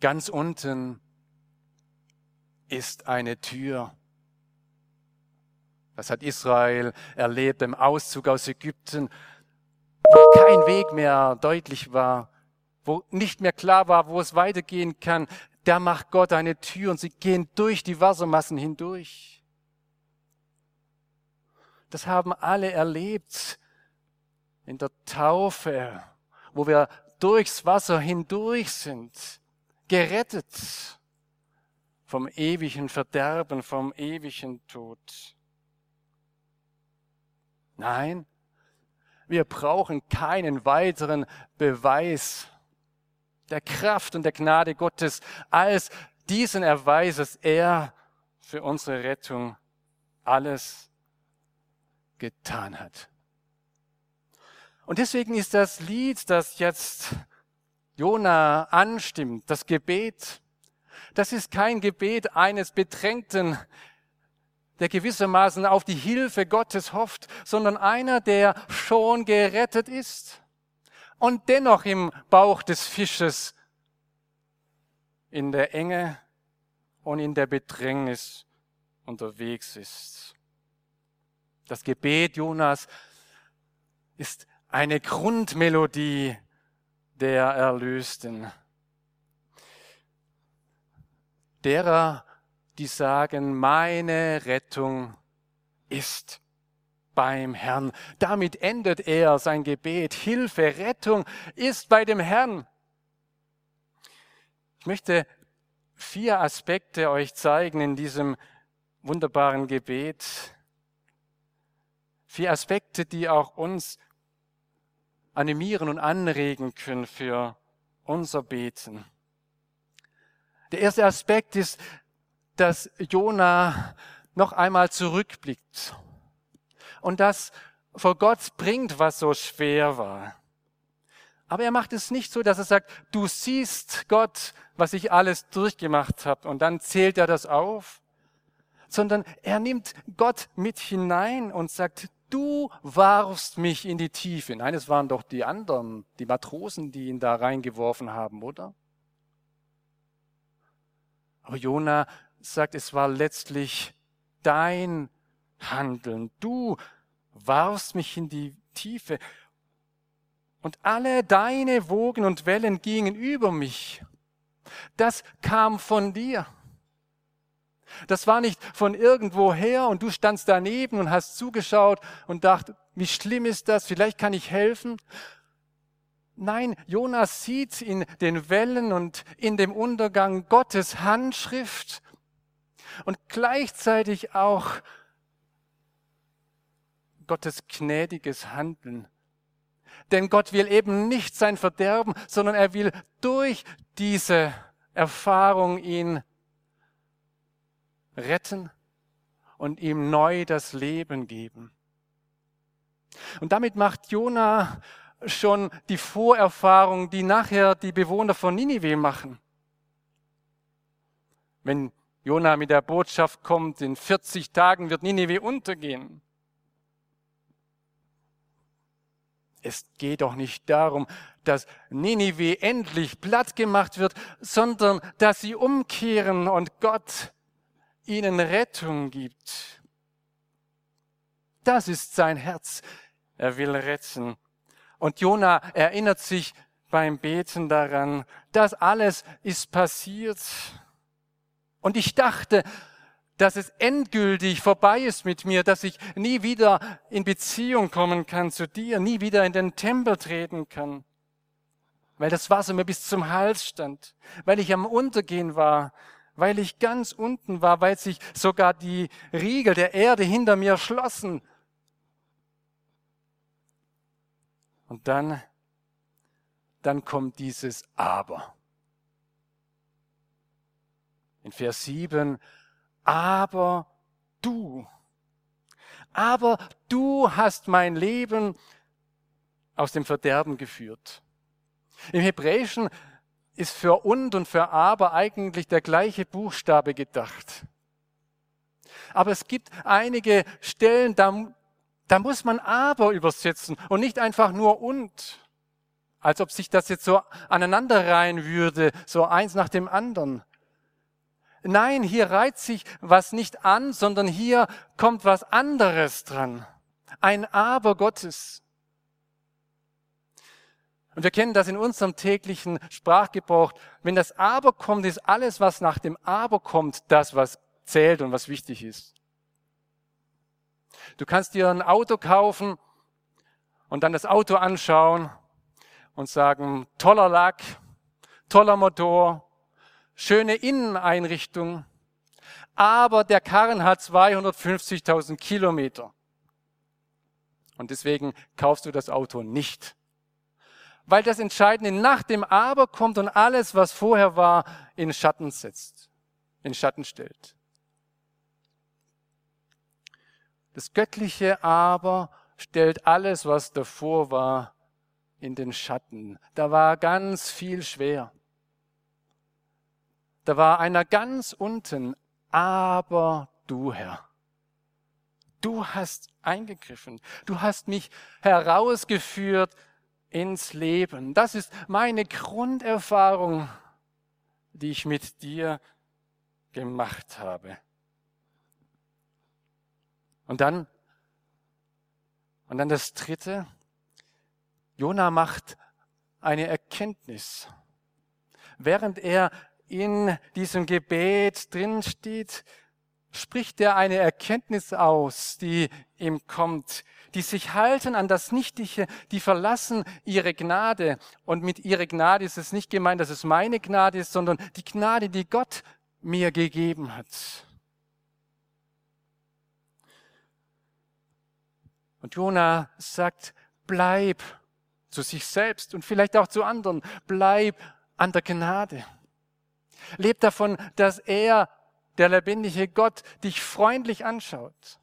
Ganz 0.00 0.28
unten 0.28 1.00
ist 2.68 3.06
eine 3.06 3.40
Tür. 3.40 3.96
Das 5.94 6.10
hat 6.10 6.22
Israel 6.22 6.92
erlebt 7.14 7.62
im 7.62 7.74
Auszug 7.74 8.26
aus 8.28 8.48
Ägypten, 8.48 9.08
wo 10.02 10.30
kein 10.32 10.66
Weg 10.66 10.92
mehr 10.92 11.36
deutlich 11.36 11.92
war 11.92 12.31
wo 12.84 13.04
nicht 13.10 13.40
mehr 13.40 13.52
klar 13.52 13.88
war, 13.88 14.08
wo 14.08 14.20
es 14.20 14.34
weitergehen 14.34 14.98
kann, 15.00 15.28
da 15.64 15.78
macht 15.78 16.10
Gott 16.10 16.32
eine 16.32 16.58
Tür 16.60 16.90
und 16.90 16.98
sie 17.00 17.10
gehen 17.10 17.48
durch 17.54 17.82
die 17.82 18.00
Wassermassen 18.00 18.58
hindurch. 18.58 19.44
Das 21.90 22.06
haben 22.06 22.32
alle 22.32 22.72
erlebt 22.72 23.58
in 24.64 24.78
der 24.78 24.90
Taufe, 25.04 26.02
wo 26.52 26.66
wir 26.66 26.88
durchs 27.18 27.64
Wasser 27.64 28.00
hindurch 28.00 28.72
sind, 28.72 29.40
gerettet 29.88 30.98
vom 32.04 32.28
ewigen 32.28 32.88
Verderben, 32.88 33.62
vom 33.62 33.92
ewigen 33.96 34.66
Tod. 34.66 35.36
Nein, 37.76 38.26
wir 39.28 39.44
brauchen 39.44 40.06
keinen 40.08 40.64
weiteren 40.64 41.26
Beweis 41.56 42.48
der 43.52 43.60
Kraft 43.60 44.16
und 44.16 44.22
der 44.24 44.32
Gnade 44.32 44.74
Gottes 44.74 45.20
als 45.50 45.90
diesen 46.28 46.62
Erweis, 46.62 47.16
dass 47.16 47.36
er 47.36 47.92
für 48.40 48.62
unsere 48.62 49.04
Rettung 49.04 49.56
alles 50.24 50.90
getan 52.18 52.78
hat. 52.78 53.08
Und 54.86 54.98
deswegen 54.98 55.34
ist 55.34 55.54
das 55.54 55.80
Lied, 55.80 56.28
das 56.30 56.58
jetzt 56.58 57.10
Jona 57.94 58.64
anstimmt, 58.64 59.48
das 59.48 59.66
Gebet, 59.66 60.40
das 61.14 61.32
ist 61.32 61.50
kein 61.50 61.80
Gebet 61.80 62.34
eines 62.34 62.72
Bedrängten, 62.72 63.58
der 64.80 64.88
gewissermaßen 64.88 65.66
auf 65.66 65.84
die 65.84 65.94
Hilfe 65.94 66.46
Gottes 66.46 66.92
hofft, 66.94 67.28
sondern 67.44 67.76
einer, 67.76 68.20
der 68.20 68.54
schon 68.68 69.26
gerettet 69.26 69.88
ist 69.88 70.41
und 71.22 71.48
dennoch 71.48 71.84
im 71.84 72.10
Bauch 72.30 72.64
des 72.64 72.84
Fisches 72.84 73.54
in 75.30 75.52
der 75.52 75.72
Enge 75.72 76.18
und 77.04 77.20
in 77.20 77.32
der 77.32 77.46
Bedrängnis 77.46 78.44
unterwegs 79.06 79.76
ist. 79.76 80.34
Das 81.68 81.84
Gebet 81.84 82.36
Jonas 82.36 82.88
ist 84.16 84.48
eine 84.66 84.98
Grundmelodie 84.98 86.36
der 87.14 87.44
Erlösten. 87.44 88.50
Derer, 91.62 92.26
die 92.78 92.88
sagen, 92.88 93.54
meine 93.54 94.44
Rettung 94.44 95.16
ist 95.88 96.41
beim 97.14 97.54
Herrn. 97.54 97.92
Damit 98.18 98.62
endet 98.62 99.06
er 99.06 99.38
sein 99.38 99.64
Gebet. 99.64 100.14
Hilfe, 100.14 100.76
Rettung 100.78 101.24
ist 101.54 101.88
bei 101.88 102.04
dem 102.04 102.20
Herrn. 102.20 102.66
Ich 104.80 104.86
möchte 104.86 105.26
vier 105.94 106.40
Aspekte 106.40 107.10
euch 107.10 107.34
zeigen 107.34 107.80
in 107.80 107.96
diesem 107.96 108.36
wunderbaren 109.02 109.66
Gebet. 109.66 110.54
Vier 112.26 112.50
Aspekte, 112.50 113.04
die 113.04 113.28
auch 113.28 113.56
uns 113.56 113.98
animieren 115.34 115.88
und 115.88 115.98
anregen 115.98 116.74
können 116.74 117.06
für 117.06 117.56
unser 118.04 118.42
Beten. 118.42 119.04
Der 120.72 120.80
erste 120.80 121.04
Aspekt 121.04 121.56
ist, 121.56 121.78
dass 122.56 122.90
Jona 122.98 123.94
noch 124.34 124.52
einmal 124.52 124.90
zurückblickt 124.90 125.94
und 127.02 127.20
das 127.20 127.52
vor 127.94 128.16
Gott 128.16 128.56
bringt, 128.56 128.98
was 128.98 129.18
so 129.18 129.34
schwer 129.34 129.98
war. 129.98 130.34
Aber 131.48 131.64
er 131.64 131.70
macht 131.70 131.92
es 131.92 132.10
nicht 132.10 132.32
so, 132.32 132.42
dass 132.42 132.56
er 132.56 132.64
sagt, 132.64 132.90
du 133.10 133.26
siehst 133.26 134.08
Gott, 134.08 134.54
was 134.78 134.94
ich 134.94 135.12
alles 135.12 135.50
durchgemacht 135.50 136.24
habe 136.24 136.48
und 136.48 136.62
dann 136.62 136.80
zählt 136.80 137.18
er 137.18 137.26
das 137.26 137.44
auf, 137.44 138.00
sondern 138.88 139.24
er 139.42 139.58
nimmt 139.58 139.94
Gott 140.16 140.48
mit 140.56 140.78
hinein 140.78 141.52
und 141.52 141.70
sagt, 141.70 142.08
du 142.30 142.70
warfst 142.82 143.58
mich 143.58 143.86
in 143.86 143.98
die 143.98 144.08
Tiefe. 144.08 144.56
Nein, 144.56 144.72
es 144.72 144.88
waren 144.88 145.08
doch 145.08 145.22
die 145.22 145.44
anderen, 145.44 146.06
die 146.18 146.26
Matrosen, 146.26 146.90
die 146.90 147.08
ihn 147.08 147.20
da 147.20 147.34
reingeworfen 147.34 148.12
haben, 148.12 148.42
oder? 148.42 148.74
Aber 151.42 151.56
Jona 151.56 152.06
sagt, 152.40 152.74
es 152.74 152.94
war 152.94 153.08
letztlich 153.08 153.94
dein 154.42 155.10
handeln. 155.70 156.30
Du 156.40 156.76
warfst 157.34 157.94
mich 157.94 158.16
in 158.16 158.28
die 158.28 158.54
Tiefe 158.74 159.18
und 160.62 160.78
alle 160.82 161.24
deine 161.24 161.88
Wogen 161.88 162.24
und 162.24 162.46
Wellen 162.46 162.80
gingen 162.80 163.14
über 163.14 163.52
mich. 163.52 164.02
Das 164.96 165.24
kam 165.42 165.78
von 165.78 166.12
dir. 166.12 166.46
Das 168.06 168.26
war 168.26 168.40
nicht 168.40 168.62
von 168.74 168.94
irgendwoher 168.94 169.88
und 169.88 170.02
du 170.02 170.10
standst 170.10 170.48
daneben 170.48 170.98
und 170.98 171.10
hast 171.10 171.36
zugeschaut 171.36 172.00
und 172.26 172.44
dacht, 172.44 172.72
wie 172.94 173.06
schlimm 173.06 173.44
ist 173.44 173.68
das? 173.68 173.86
Vielleicht 173.86 174.18
kann 174.18 174.32
ich 174.32 174.50
helfen. 174.50 174.96
Nein, 176.36 176.74
Jonas 176.86 177.44
sieht 177.44 177.82
in 177.82 178.06
den 178.20 178.48
Wellen 178.48 178.92
und 178.92 179.24
in 179.36 179.56
dem 179.56 179.72
Untergang 179.72 180.46
Gottes 180.48 181.00
Handschrift 181.00 182.02
und 183.04 183.18
gleichzeitig 183.28 184.34
auch 184.34 184.80
Gottes 187.26 187.66
gnädiges 187.68 188.52
Handeln. 188.52 189.08
Denn 190.10 190.28
Gott 190.28 190.52
will 190.52 190.70
eben 190.70 191.08
nicht 191.08 191.34
sein 191.34 191.56
Verderben, 191.56 192.14
sondern 192.26 192.54
er 192.54 192.74
will 192.74 192.92
durch 193.20 193.64
diese 193.98 194.54
Erfahrung 194.94 195.78
ihn 195.78 196.22
retten 198.16 198.70
und 199.56 199.80
ihm 199.80 200.10
neu 200.10 200.44
das 200.44 200.72
Leben 200.72 201.26
geben. 201.26 201.70
Und 203.40 203.52
damit 203.52 203.76
macht 203.76 204.10
Jona 204.10 204.80
schon 205.26 205.70
die 205.88 205.98
Vorerfahrung, 205.98 207.10
die 207.10 207.22
nachher 207.22 207.74
die 207.74 207.92
Bewohner 207.92 208.34
von 208.34 208.54
Ninive 208.54 208.96
machen. 208.96 209.38
Wenn 211.62 211.92
Jona 212.24 212.56
mit 212.56 212.70
der 212.70 212.82
Botschaft 212.82 213.42
kommt, 213.42 213.80
in 213.80 213.96
40 213.96 214.50
Tagen 214.50 214.90
wird 214.90 215.02
Ninive 215.02 215.40
untergehen. 215.40 216.20
Es 219.62 219.86
geht 219.98 220.20
doch 220.20 220.34
nicht 220.34 220.68
darum, 220.68 221.06
dass 221.44 221.66
Ninive 221.90 222.60
endlich 222.60 223.20
platt 223.20 223.56
gemacht 223.56 223.98
wird, 223.98 224.14
sondern 224.40 225.00
dass 225.18 225.40
sie 225.40 225.54
umkehren 225.54 226.48
und 226.48 226.80
Gott 226.80 227.32
ihnen 228.04 228.40
Rettung 228.40 229.10
gibt. 229.10 229.80
Das 231.64 231.88
ist 231.88 232.14
sein 232.14 232.36
Herz. 232.36 232.82
Er 233.38 233.56
will 233.56 233.74
retten. 233.74 234.36
Und 234.98 235.20
Jona 235.20 235.58
erinnert 235.74 236.18
sich 236.18 236.54
beim 236.90 237.18
Beten 237.18 237.68
daran, 237.68 238.24
das 238.52 238.74
alles 238.74 239.24
ist 239.42 239.70
passiert. 239.70 240.40
Und 241.80 241.96
ich 241.96 242.14
dachte, 242.14 242.62
dass 243.38 243.56
es 243.56 243.70
endgültig 243.78 244.60
vorbei 244.60 245.00
ist 245.00 245.24
mit 245.24 245.44
mir, 245.44 245.64
dass 245.64 245.84
ich 245.84 245.98
nie 246.14 246.42
wieder 246.42 246.80
in 247.10 247.24
Beziehung 247.24 247.90
kommen 247.90 248.26
kann 248.26 248.50
zu 248.50 248.68
dir, 248.68 249.00
nie 249.00 249.20
wieder 249.20 249.44
in 249.44 249.52
den 249.52 249.74
Tempel 249.74 250.16
treten 250.16 250.68
kann, 250.68 251.04
weil 252.18 252.30
das 252.30 252.50
Wasser 252.50 252.74
mir 252.74 252.84
bis 252.84 253.06
zum 253.06 253.28
Hals 253.28 253.66
stand, 253.66 254.14
weil 254.44 254.58
ich 254.58 254.72
am 254.72 254.86
Untergehen 254.86 255.56
war, 255.56 255.92
weil 256.36 256.58
ich 256.58 256.78
ganz 256.78 257.12
unten 257.12 257.62
war, 257.62 257.80
weil 257.80 257.98
sich 257.98 258.18
sogar 258.34 258.74
die 258.74 259.08
Riegel 259.32 259.74
der 259.74 259.94
Erde 259.94 260.22
hinter 260.22 260.56
mir 260.56 260.76
schlossen. 260.76 261.42
Und 264.88 265.08
dann, 265.08 265.42
dann 266.82 267.04
kommt 267.04 267.38
dieses 267.38 267.84
Aber. 267.96 268.54
In 271.42 271.50
Vers 271.50 271.84
7, 271.84 272.38
aber 273.04 273.86
du, 274.40 274.86
aber 276.12 276.58
du 276.88 277.30
hast 277.34 277.68
mein 277.68 277.96
Leben 277.96 278.56
aus 279.76 279.92
dem 279.92 280.04
Verderben 280.04 280.56
geführt. 280.56 281.22
Im 282.12 282.20
Hebräischen 282.20 282.88
ist 283.54 283.72
für 283.72 284.04
und 284.04 284.34
und 284.34 284.48
für 284.48 284.70
aber 284.70 285.12
eigentlich 285.12 285.68
der 285.68 285.80
gleiche 285.80 286.24
Buchstabe 286.24 286.94
gedacht. 286.94 287.64
Aber 289.14 289.30
es 289.30 289.46
gibt 289.46 289.70
einige 289.84 290.44
Stellen, 290.60 291.14
da, 291.14 291.54
da 292.08 292.18
muss 292.18 292.44
man 292.44 292.58
aber 292.58 293.10
übersetzen 293.10 293.76
und 293.88 294.00
nicht 294.00 294.18
einfach 294.18 294.52
nur 294.52 294.80
und. 294.80 295.38
Als 296.20 296.40
ob 296.40 296.52
sich 296.52 296.70
das 296.70 296.88
jetzt 296.88 297.04
so 297.04 297.20
aneinander 297.48 298.06
reihen 298.06 298.44
würde, 298.44 298.92
so 299.06 299.24
eins 299.24 299.54
nach 299.54 299.68
dem 299.68 299.88
anderen. 299.88 300.42
Nein, 301.62 302.02
hier 302.02 302.30
reiht 302.30 302.58
sich 302.58 302.84
was 303.00 303.32
nicht 303.32 303.64
an, 303.64 303.92
sondern 303.92 304.26
hier 304.26 304.66
kommt 304.96 305.24
was 305.24 305.44
anderes 305.44 306.24
dran. 306.24 306.66
Ein 307.20 307.44
Aber 307.44 307.94
Gottes. 307.94 308.62
Und 311.14 311.22
wir 311.22 311.30
kennen 311.30 311.52
das 311.52 311.68
in 311.68 311.76
unserem 311.76 312.16
täglichen 312.16 312.78
Sprachgebrauch. 312.90 313.72
Wenn 314.02 314.14
das 314.14 314.32
Aber 314.32 314.72
kommt, 314.72 315.04
ist 315.04 315.18
alles, 315.28 315.60
was 315.60 315.80
nach 315.80 315.98
dem 315.98 316.16
Aber 316.24 316.58
kommt, 316.58 317.04
das, 317.08 317.34
was 317.34 317.58
zählt 317.84 318.22
und 318.22 318.32
was 318.32 318.48
wichtig 318.48 318.82
ist. 318.82 319.14
Du 321.16 321.26
kannst 321.26 321.54
dir 321.54 321.68
ein 321.68 321.82
Auto 321.82 322.16
kaufen 322.16 322.78
und 323.88 324.02
dann 324.02 324.12
das 324.12 324.24
Auto 324.24 324.56
anschauen 324.56 325.30
und 326.14 326.28
sagen, 326.28 326.86
toller 326.98 327.28
Lack, 327.28 327.62
toller 328.48 328.76
Motor, 328.76 329.48
schöne 330.22 330.54
Inneneinrichtung, 330.54 331.84
aber 332.74 333.24
der 333.24 333.40
Karren 333.40 333.82
hat 333.82 334.00
250.000 334.00 335.36
Kilometer. 335.36 336.12
Und 337.78 337.90
deswegen 337.90 338.32
kaufst 338.56 338.86
du 338.86 338.92
das 338.92 339.08
Auto 339.08 339.42
nicht 339.42 339.96
weil 341.06 341.22
das 341.22 341.38
Entscheidende 341.38 341.92
nach 341.92 342.22
dem 342.22 342.44
Aber 342.44 342.86
kommt 342.86 343.18
und 343.18 343.28
alles, 343.28 343.74
was 343.74 343.92
vorher 343.92 344.36
war, 344.36 344.64
in 344.96 345.12
Schatten 345.12 345.50
setzt, 345.50 346.10
in 346.62 346.74
Schatten 346.74 347.04
stellt. 347.04 347.56
Das 350.74 350.92
göttliche 350.92 351.62
Aber 351.62 352.30
stellt 352.56 353.06
alles, 353.06 353.44
was 353.44 353.72
davor 353.72 354.30
war, 354.30 354.74
in 355.40 355.54
den 355.54 355.72
Schatten. 355.72 356.38
Da 356.54 356.70
war 356.70 356.96
ganz 356.96 357.50
viel 357.50 357.82
schwer. 357.82 358.32
Da 360.44 360.56
war 360.56 360.80
einer 360.80 361.04
ganz 361.04 361.52
unten, 361.52 362.16
aber 362.50 363.48
du 363.66 363.92
Herr. 363.92 364.28
Du 365.60 365.86
hast 365.86 366.28
eingegriffen. 366.42 367.20
Du 367.46 367.60
hast 367.60 367.86
mich 367.86 368.10
herausgeführt 368.40 369.74
ins 370.30 370.72
Leben. 370.72 371.34
Das 371.34 371.54
ist 371.54 371.72
meine 371.86 372.24
Grunderfahrung, 372.24 373.68
die 374.72 374.90
ich 374.90 375.04
mit 375.04 375.42
dir 375.42 375.80
gemacht 376.72 377.38
habe. 377.38 377.78
Und 380.46 380.60
dann, 380.60 380.86
und 382.68 382.78
dann 382.78 382.88
das 382.88 383.14
dritte, 383.14 383.66
Jona 384.96 385.30
macht 385.30 385.76
eine 386.40 386.66
Erkenntnis. 386.66 387.68
Während 388.78 389.18
er 389.18 389.50
in 389.92 390.38
diesem 390.56 390.86
Gebet 390.86 391.72
drin 391.74 392.02
steht, 392.02 392.64
spricht 393.30 393.80
er 393.80 393.96
eine 393.96 394.16
Erkenntnis 394.16 394.92
aus, 394.92 395.58
die 395.58 395.88
ihm 396.18 396.46
kommt, 396.46 397.04
die 397.34 397.42
sich 397.42 397.74
halten 397.74 398.14
an 398.14 398.28
das 398.28 398.52
Nichtige, 398.52 399.06
die 399.30 399.40
verlassen 399.40 400.04
ihre 400.24 400.54
Gnade. 400.54 401.18
Und 401.44 401.62
mit 401.62 401.80
ihrer 401.80 402.06
Gnade 402.06 402.44
ist 402.44 402.58
es 402.58 402.72
nicht 402.72 402.90
gemeint, 402.90 403.20
dass 403.20 403.30
es 403.30 403.44
meine 403.44 403.80
Gnade 403.80 404.18
ist, 404.18 404.32
sondern 404.32 404.58
die 404.76 404.84
Gnade, 404.84 405.28
die 405.28 405.48
Gott 405.48 405.82
mir 406.20 406.52
gegeben 406.52 407.14
hat. 407.14 407.26
Und 412.20 412.34
Jona 412.34 412.88
sagt, 412.98 413.52
bleib 413.86 414.42
zu 415.10 415.22
sich 415.22 415.44
selbst 415.44 415.94
und 415.94 416.02
vielleicht 416.04 416.36
auch 416.36 416.46
zu 416.46 416.64
anderen, 416.64 417.02
bleib 417.26 417.76
an 418.16 418.32
der 418.32 418.42
Gnade. 418.42 419.04
Leb 420.16 420.40
davon, 420.40 420.76
dass 420.96 421.18
er 421.18 421.68
der 422.18 422.28
lebendige 422.28 422.88
Gott 422.88 423.22
dich 423.42 423.62
freundlich 423.62 424.24
anschaut. 424.24 424.98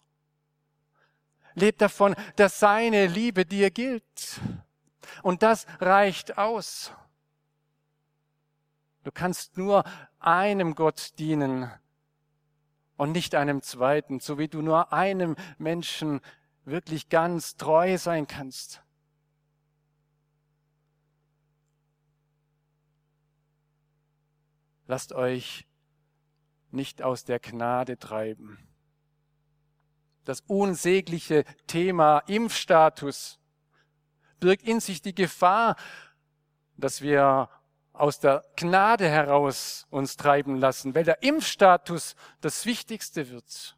Leb 1.56 1.78
davon, 1.78 2.16
dass 2.36 2.60
seine 2.60 3.08
Liebe 3.08 3.46
dir 3.46 3.72
gilt. 3.72 4.40
Und 5.24 5.44
das 5.44 5.66
reicht 5.80 6.38
aus. 6.38 6.92
Du 9.04 9.12
kannst 9.12 9.58
nur 9.58 9.84
einem 10.20 10.76
Gott 10.76 11.18
dienen 11.20 11.72
und 12.98 13.12
nicht 13.12 13.34
einem 13.34 13.62
zweiten, 13.62 14.20
so 14.20 14.38
wie 14.38 14.48
du 14.48 14.62
nur 14.62 14.94
einem 14.94 15.36
Menschen 15.58 16.22
wirklich 16.66 17.10
ganz 17.10 17.56
treu 17.56 17.98
sein 17.98 18.28
kannst. 18.28 18.84
Lasst 24.90 25.14
euch 25.14 25.68
nicht 26.72 27.04
aus 27.04 27.24
der 27.24 27.38
Gnade 27.38 28.00
treiben. 28.00 28.58
Das 30.26 30.42
unsägliche 30.48 31.44
Thema 31.68 32.24
Impfstatus 32.26 33.38
birgt 34.40 34.64
in 34.64 34.80
sich 34.80 35.04
die 35.04 35.14
Gefahr, 35.14 35.76
dass 36.76 37.04
wir 37.04 37.52
aus 37.94 38.20
der 38.20 38.44
Gnade 38.56 39.08
heraus 39.08 39.86
uns 39.92 40.18
treiben 40.18 40.56
lassen, 40.56 40.96
weil 40.96 41.04
der 41.04 41.22
Impfstatus 41.22 42.16
das 42.42 42.66
Wichtigste 42.66 43.30
wird. 43.30 43.78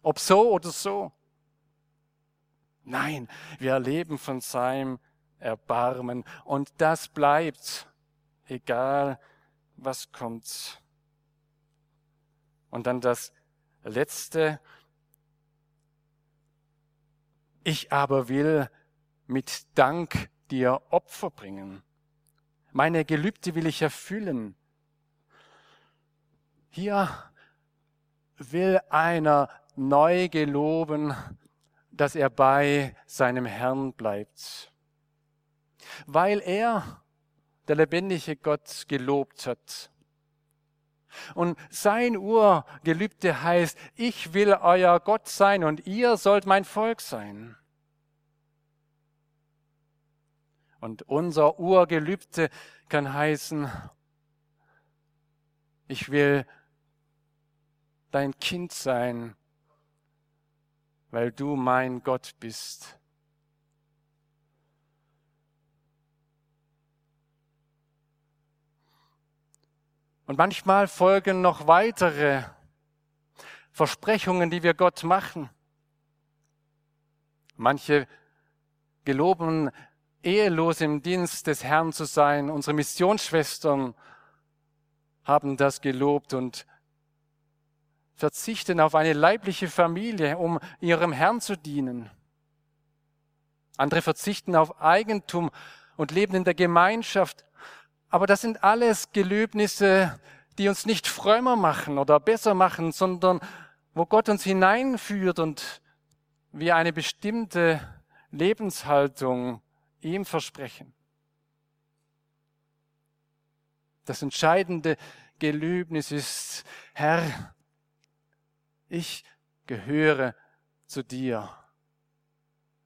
Ob 0.00 0.18
so 0.18 0.50
oder 0.50 0.70
so. 0.70 1.12
Nein, 2.84 3.28
wir 3.58 3.72
erleben 3.72 4.16
von 4.16 4.40
seinem 4.40 4.98
Erbarmen 5.40 6.24
und 6.46 6.72
das 6.78 7.06
bleibt, 7.08 7.86
egal 8.46 9.20
was 9.78 10.12
kommt. 10.12 10.82
Und 12.70 12.86
dann 12.86 13.00
das 13.00 13.32
letzte. 13.84 14.60
Ich 17.64 17.92
aber 17.92 18.28
will 18.28 18.70
mit 19.26 19.66
Dank 19.74 20.30
dir 20.50 20.82
Opfer 20.90 21.30
bringen. 21.30 21.82
Meine 22.72 23.04
Gelübde 23.04 23.54
will 23.54 23.66
ich 23.66 23.82
erfüllen. 23.82 24.54
Hier 26.70 27.08
will 28.36 28.80
einer 28.88 29.48
neu 29.74 30.28
geloben, 30.28 31.14
dass 31.90 32.14
er 32.14 32.30
bei 32.30 32.94
seinem 33.06 33.46
Herrn 33.46 33.92
bleibt. 33.92 34.72
Weil 36.06 36.40
er, 36.40 37.02
der 37.68 37.76
lebendige 37.76 38.36
Gott, 38.36 38.86
gelobt 38.88 39.46
hat. 39.46 39.90
Und 41.34 41.58
sein 41.70 42.16
Urgelübde 42.16 43.42
heißt, 43.42 43.78
ich 43.94 44.34
will 44.34 44.52
euer 44.54 45.00
Gott 45.00 45.28
sein 45.28 45.64
und 45.64 45.86
ihr 45.86 46.16
sollt 46.16 46.46
mein 46.46 46.64
Volk 46.64 47.00
sein. 47.00 47.56
Und 50.80 51.02
unser 51.02 51.58
Urgelübde 51.58 52.50
kann 52.88 53.12
heißen, 53.12 53.70
ich 55.88 56.10
will 56.10 56.46
dein 58.10 58.38
Kind 58.38 58.72
sein, 58.72 59.34
weil 61.10 61.32
du 61.32 61.56
mein 61.56 62.02
Gott 62.02 62.32
bist. 62.38 62.97
Und 70.28 70.36
manchmal 70.36 70.88
folgen 70.88 71.40
noch 71.40 71.66
weitere 71.68 72.42
Versprechungen, 73.70 74.50
die 74.50 74.62
wir 74.62 74.74
Gott 74.74 75.02
machen. 75.02 75.48
Manche 77.56 78.06
geloben, 79.06 79.70
ehelos 80.22 80.82
im 80.82 81.00
Dienst 81.00 81.46
des 81.46 81.64
Herrn 81.64 81.94
zu 81.94 82.04
sein. 82.04 82.50
Unsere 82.50 82.74
Missionsschwestern 82.74 83.94
haben 85.24 85.56
das 85.56 85.80
gelobt 85.80 86.34
und 86.34 86.66
verzichten 88.14 88.80
auf 88.80 88.94
eine 88.94 89.14
leibliche 89.14 89.68
Familie, 89.68 90.36
um 90.36 90.60
ihrem 90.78 91.12
Herrn 91.12 91.40
zu 91.40 91.56
dienen. 91.56 92.10
Andere 93.78 94.02
verzichten 94.02 94.54
auf 94.56 94.78
Eigentum 94.78 95.50
und 95.96 96.10
leben 96.10 96.34
in 96.34 96.44
der 96.44 96.54
Gemeinschaft. 96.54 97.46
Aber 98.10 98.26
das 98.26 98.40
sind 98.40 98.64
alles 98.64 99.12
Gelöbnisse, 99.12 100.18
die 100.56 100.68
uns 100.68 100.86
nicht 100.86 101.06
frömmer 101.06 101.56
machen 101.56 101.98
oder 101.98 102.18
besser 102.18 102.54
machen, 102.54 102.92
sondern 102.92 103.40
wo 103.94 104.06
Gott 104.06 104.28
uns 104.28 104.44
hineinführt 104.44 105.38
und 105.38 105.82
wir 106.52 106.76
eine 106.76 106.92
bestimmte 106.92 107.80
Lebenshaltung 108.30 109.62
ihm 110.00 110.24
versprechen. 110.24 110.94
Das 114.04 114.22
entscheidende 114.22 114.96
Gelöbnis 115.38 116.10
ist, 116.10 116.64
Herr, 116.94 117.54
ich 118.88 119.24
gehöre 119.66 120.34
zu 120.86 121.04
dir 121.04 121.50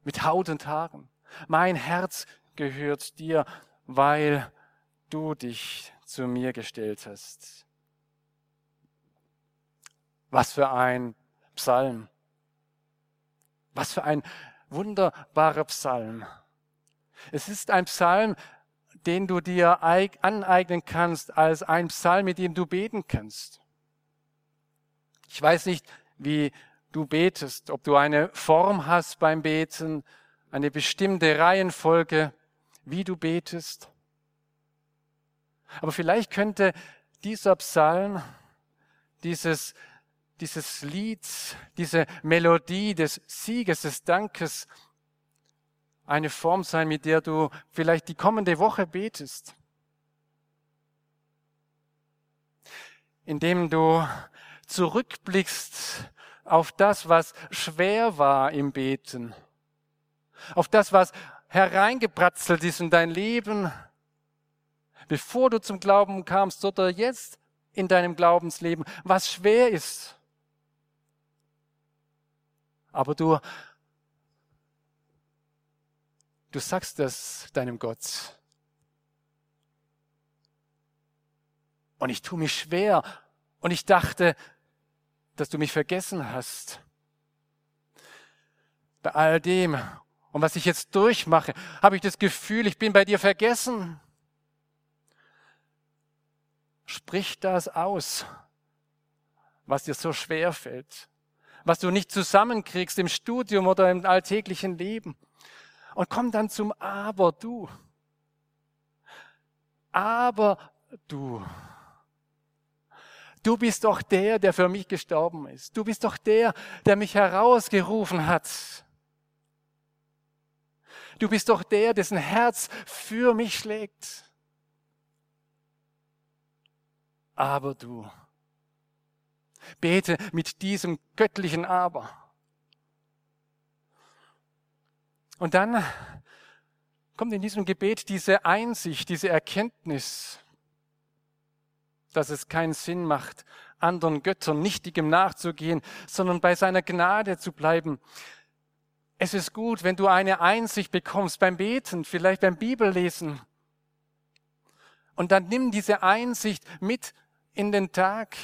mit 0.02 0.24
Haut 0.24 0.48
und 0.48 0.66
Haaren. 0.66 1.08
Mein 1.46 1.76
Herz 1.76 2.26
gehört 2.56 3.18
dir, 3.20 3.46
weil 3.87 4.52
du 5.12 5.35
dich 5.35 5.92
zu 6.05 6.27
mir 6.27 6.53
gestellt 6.53 7.07
hast. 7.07 7.66
Was 10.31 10.53
für 10.53 10.70
ein 10.70 11.14
Psalm. 11.55 12.09
Was 13.75 13.92
für 13.92 14.05
ein 14.05 14.22
wunderbarer 14.70 15.64
Psalm. 15.64 16.25
Es 17.31 17.48
ist 17.48 17.70
ein 17.70 17.85
Psalm, 17.85 18.37
den 19.07 19.27
du 19.27 19.40
dir 19.40 19.83
aneignen 19.83 20.85
kannst 20.85 21.37
als 21.37 21.62
ein 21.62 21.88
Psalm, 21.88 22.25
mit 22.25 22.38
dem 22.38 22.55
du 22.55 22.66
beten 22.66 23.07
kannst. 23.07 23.61
Ich 25.29 25.40
weiß 25.40 25.66
nicht, 25.66 25.87
wie 26.18 26.53
du 26.92 27.07
betest, 27.07 27.70
ob 27.70 27.83
du 27.85 27.96
eine 27.96 28.29
Form 28.33 28.87
hast 28.87 29.18
beim 29.18 29.42
Beten, 29.42 30.05
eine 30.51 30.70
bestimmte 30.70 31.38
Reihenfolge, 31.38 32.33
wie 32.85 33.05
du 33.05 33.16
betest. 33.16 33.90
Aber 35.80 35.92
vielleicht 35.92 36.30
könnte 36.30 36.72
dieser 37.24 37.56
Psalm, 37.56 38.22
dieses, 39.22 39.74
dieses 40.40 40.82
Lied, 40.82 41.26
diese 41.76 42.06
Melodie 42.22 42.94
des 42.94 43.20
Sieges, 43.26 43.82
des 43.82 44.04
Dankes 44.04 44.66
eine 46.04 46.30
Form 46.30 46.64
sein, 46.64 46.88
mit 46.88 47.04
der 47.04 47.20
du 47.20 47.48
vielleicht 47.70 48.08
die 48.08 48.14
kommende 48.14 48.58
Woche 48.58 48.87
betest. 48.87 49.54
Indem 53.24 53.70
du 53.70 54.06
zurückblickst 54.66 56.11
auf 56.44 56.72
das, 56.72 57.08
was 57.08 57.35
schwer 57.50 58.18
war 58.18 58.50
im 58.50 58.72
Beten, 58.72 59.35
auf 60.54 60.68
das, 60.68 60.92
was 60.92 61.12
hereingepratzelt 61.46 62.64
ist 62.64 62.80
in 62.80 62.90
dein 62.90 63.11
Leben, 63.11 63.70
bevor 65.12 65.51
du 65.51 65.61
zum 65.61 65.79
Glauben 65.79 66.25
kamst 66.25 66.64
oder 66.64 66.88
jetzt 66.88 67.38
in 67.75 67.87
deinem 67.87 68.16
Glaubensleben, 68.16 68.83
was 69.05 69.31
schwer 69.31 69.68
ist. 69.70 70.18
Aber 72.92 73.14
du, 73.14 73.38
du 76.51 76.59
sagst 76.61 76.98
das 76.98 77.48
deinem 77.53 77.79
Gott. 77.79 78.38
Und 81.98 82.09
ich 82.09 82.22
tue 82.22 82.38
mich 82.38 82.59
schwer. 82.59 83.03
Und 83.61 83.70
ich 83.70 83.85
dachte, 83.85 84.35
dass 85.37 85.51
du 85.51 85.59
mich 85.59 85.72
vergessen 85.72 86.33
hast. 86.33 86.81
Bei 89.03 89.11
all 89.11 89.42
dem 89.42 89.79
und 90.31 90.40
was 90.40 90.57
ich 90.57 90.64
jetzt 90.64 90.94
durchmache, 90.94 91.53
habe 91.83 91.96
ich 91.96 92.01
das 92.01 92.18
Gefühl, 92.18 92.66
ich 92.66 92.79
bin 92.79 92.94
bei 92.94 93.05
dir 93.05 93.18
vergessen. 93.18 94.01
Sprich 96.92 97.40
das 97.40 97.68
aus, 97.68 98.26
was 99.64 99.85
dir 99.85 99.94
so 99.94 100.12
schwer 100.12 100.52
fällt, 100.52 101.09
was 101.64 101.78
du 101.78 101.90
nicht 101.90 102.12
zusammenkriegst 102.12 102.98
im 102.98 103.09
Studium 103.09 103.66
oder 103.66 103.90
im 103.90 104.05
alltäglichen 104.05 104.76
Leben. 104.76 105.16
Und 105.94 106.11
komm 106.11 106.31
dann 106.31 106.50
zum 106.50 106.70
Aber 106.72 107.33
du. 107.33 107.66
Aber 109.90 110.59
du. 111.09 111.42
Du 113.42 113.57
bist 113.57 113.85
doch 113.85 114.02
der, 114.02 114.38
der 114.38 114.52
für 114.52 114.68
mich 114.68 114.87
gestorben 114.87 115.48
ist. 115.48 115.74
Du 115.74 115.85
bist 115.85 116.05
doch 116.05 116.18
der, 116.18 116.52
der 116.85 116.96
mich 116.96 117.14
herausgerufen 117.14 118.26
hat. 118.26 118.85
Du 121.18 121.31
bist 121.31 121.48
doch 121.48 121.62
der, 121.62 121.94
dessen 121.94 122.18
Herz 122.18 122.68
für 122.85 123.33
mich 123.33 123.59
schlägt. 123.59 124.31
Aber 127.42 127.74
du, 127.74 128.09
bete 129.81 130.16
mit 130.31 130.62
diesem 130.62 131.00
göttlichen 131.16 131.64
Aber. 131.64 132.09
Und 135.40 135.55
dann 135.55 135.85
kommt 137.16 137.33
in 137.33 137.42
diesem 137.42 137.64
Gebet 137.64 138.09
diese 138.09 138.44
Einsicht, 138.44 139.09
diese 139.09 139.28
Erkenntnis, 139.28 140.38
dass 142.12 142.31
es 142.31 142.46
keinen 142.46 142.74
Sinn 142.74 143.05
macht, 143.05 143.44
anderen 143.81 144.22
Göttern 144.22 144.61
nichtigem 144.61 145.09
nachzugehen, 145.09 145.83
sondern 146.07 146.40
bei 146.40 146.55
seiner 146.55 146.83
Gnade 146.83 147.38
zu 147.38 147.50
bleiben. 147.50 147.98
Es 149.18 149.35
ist 149.35 149.52
gut, 149.52 149.83
wenn 149.83 149.96
du 149.96 150.07
eine 150.07 150.40
Einsicht 150.40 150.92
bekommst 150.92 151.40
beim 151.40 151.57
Beten, 151.57 152.05
vielleicht 152.05 152.42
beim 152.42 152.57
Bibellesen. 152.57 153.40
Und 155.16 155.33
dann 155.33 155.48
nimm 155.48 155.72
diese 155.72 156.05
Einsicht 156.05 156.64
mit 156.81 157.12
in 157.54 157.72
den 157.72 157.92
Tag. 157.92 158.36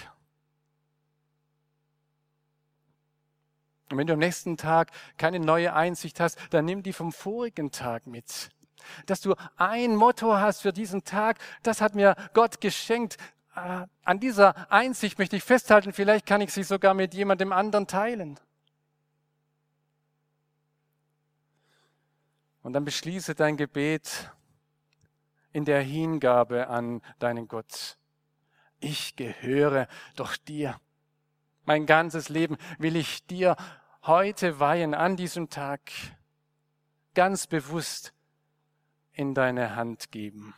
Und 3.91 3.97
wenn 3.97 4.07
du 4.07 4.13
am 4.13 4.19
nächsten 4.19 4.57
Tag 4.57 4.91
keine 5.17 5.41
neue 5.41 5.73
Einsicht 5.73 6.21
hast, 6.21 6.39
dann 6.51 6.67
nimm 6.67 6.83
die 6.83 6.93
vom 6.93 7.13
vorigen 7.13 7.71
Tag 7.71 8.07
mit. 8.07 8.51
Dass 9.07 9.21
du 9.21 9.35
ein 9.57 9.97
Motto 9.97 10.37
hast 10.37 10.63
für 10.63 10.73
diesen 10.73 11.05
Tag, 11.05 11.39
das 11.63 11.81
hat 11.81 11.95
mir 11.95 12.15
Gott 12.35 12.61
geschenkt. 12.61 13.17
Äh, 13.57 13.87
an 14.05 14.21
dieser 14.21 14.71
Einsicht 14.71 15.19
möchte 15.19 15.37
ich 15.37 15.45
festhalten, 15.45 15.93
vielleicht 15.93 16.27
kann 16.27 16.41
ich 16.41 16.53
sie 16.53 16.63
sogar 16.63 16.95
mit 16.95 17.15
jemandem 17.15 17.53
anderen 17.53 17.87
teilen. 17.87 18.39
Und 22.63 22.75
dann 22.75 22.85
beschließe 22.85 23.35
dein 23.35 23.57
Gebet 23.57 24.31
in 25.53 25.65
der 25.65 25.81
Hingabe 25.81 26.69
an 26.69 27.01
deinen 27.19 27.49
Gott. 27.49 27.98
Ich 28.81 29.17
gehöre 29.17 29.89
doch 30.17 30.37
dir. 30.37 30.81
Mein 31.65 31.87
ganzes 31.87 32.29
Leben 32.29 32.57
will 32.79 32.97
ich 32.97 33.27
dir 33.27 33.57
heute 34.03 34.61
weihen 34.61 34.95
an 34.95 35.17
diesem 35.17 35.51
Tag. 35.51 35.81
Ganz 37.15 37.47
bewusst 37.47 38.13
in 39.13 39.35
deine 39.35 39.75
Hand 39.75 40.13
geben. 40.13 40.55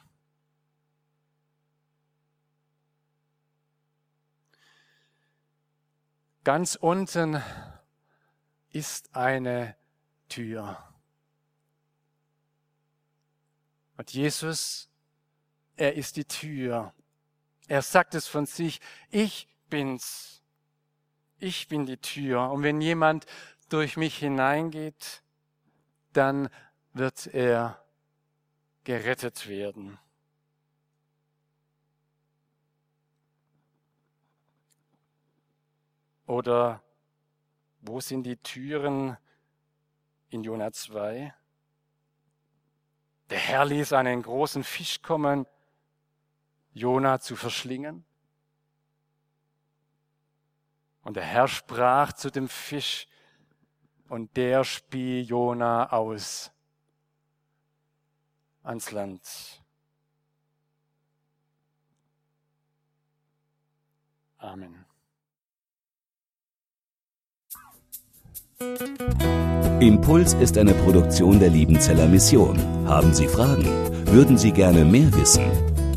Ganz 6.44 6.74
unten 6.74 7.42
ist 8.70 9.14
eine 9.14 9.76
Tür. 10.28 10.78
Und 13.96 14.12
Jesus, 14.12 14.88
er 15.76 15.94
ist 15.94 16.16
die 16.16 16.24
Tür. 16.24 16.94
Er 17.70 17.82
sagt 17.82 18.16
es 18.16 18.26
von 18.26 18.46
sich, 18.46 18.80
ich 19.12 19.46
bin's. 19.68 20.42
Ich 21.38 21.68
bin 21.68 21.86
die 21.86 21.98
Tür. 21.98 22.50
Und 22.50 22.64
wenn 22.64 22.80
jemand 22.80 23.26
durch 23.68 23.96
mich 23.96 24.18
hineingeht, 24.18 25.22
dann 26.12 26.48
wird 26.94 27.28
er 27.28 27.80
gerettet 28.82 29.46
werden. 29.46 30.00
Oder 36.26 36.82
wo 37.82 38.00
sind 38.00 38.24
die 38.24 38.36
Türen 38.36 39.16
in 40.30 40.42
Jona 40.42 40.72
2? 40.72 41.32
Der 43.30 43.38
Herr 43.38 43.64
ließ 43.64 43.92
einen 43.92 44.22
großen 44.22 44.64
Fisch 44.64 45.02
kommen, 45.02 45.46
Jona 46.72 47.20
zu 47.20 47.36
verschlingen. 47.36 48.04
Und 51.02 51.16
der 51.16 51.24
Herr 51.24 51.48
sprach 51.48 52.12
zu 52.12 52.30
dem 52.30 52.48
Fisch, 52.48 53.06
und 54.10 54.36
der 54.36 54.64
spie 54.64 55.20
Jona 55.20 55.92
aus 55.92 56.50
ans 58.64 58.90
Land. 58.90 59.62
Amen. 64.38 64.84
Impuls 69.80 70.34
ist 70.34 70.58
eine 70.58 70.74
Produktion 70.74 71.38
der 71.38 71.50
Liebenzeller 71.50 72.06
Mission. 72.08 72.58
Haben 72.86 73.14
Sie 73.14 73.28
Fragen? 73.28 73.64
Würden 74.06 74.36
Sie 74.36 74.50
gerne 74.50 74.84
mehr 74.84 75.12
wissen? 75.14 75.69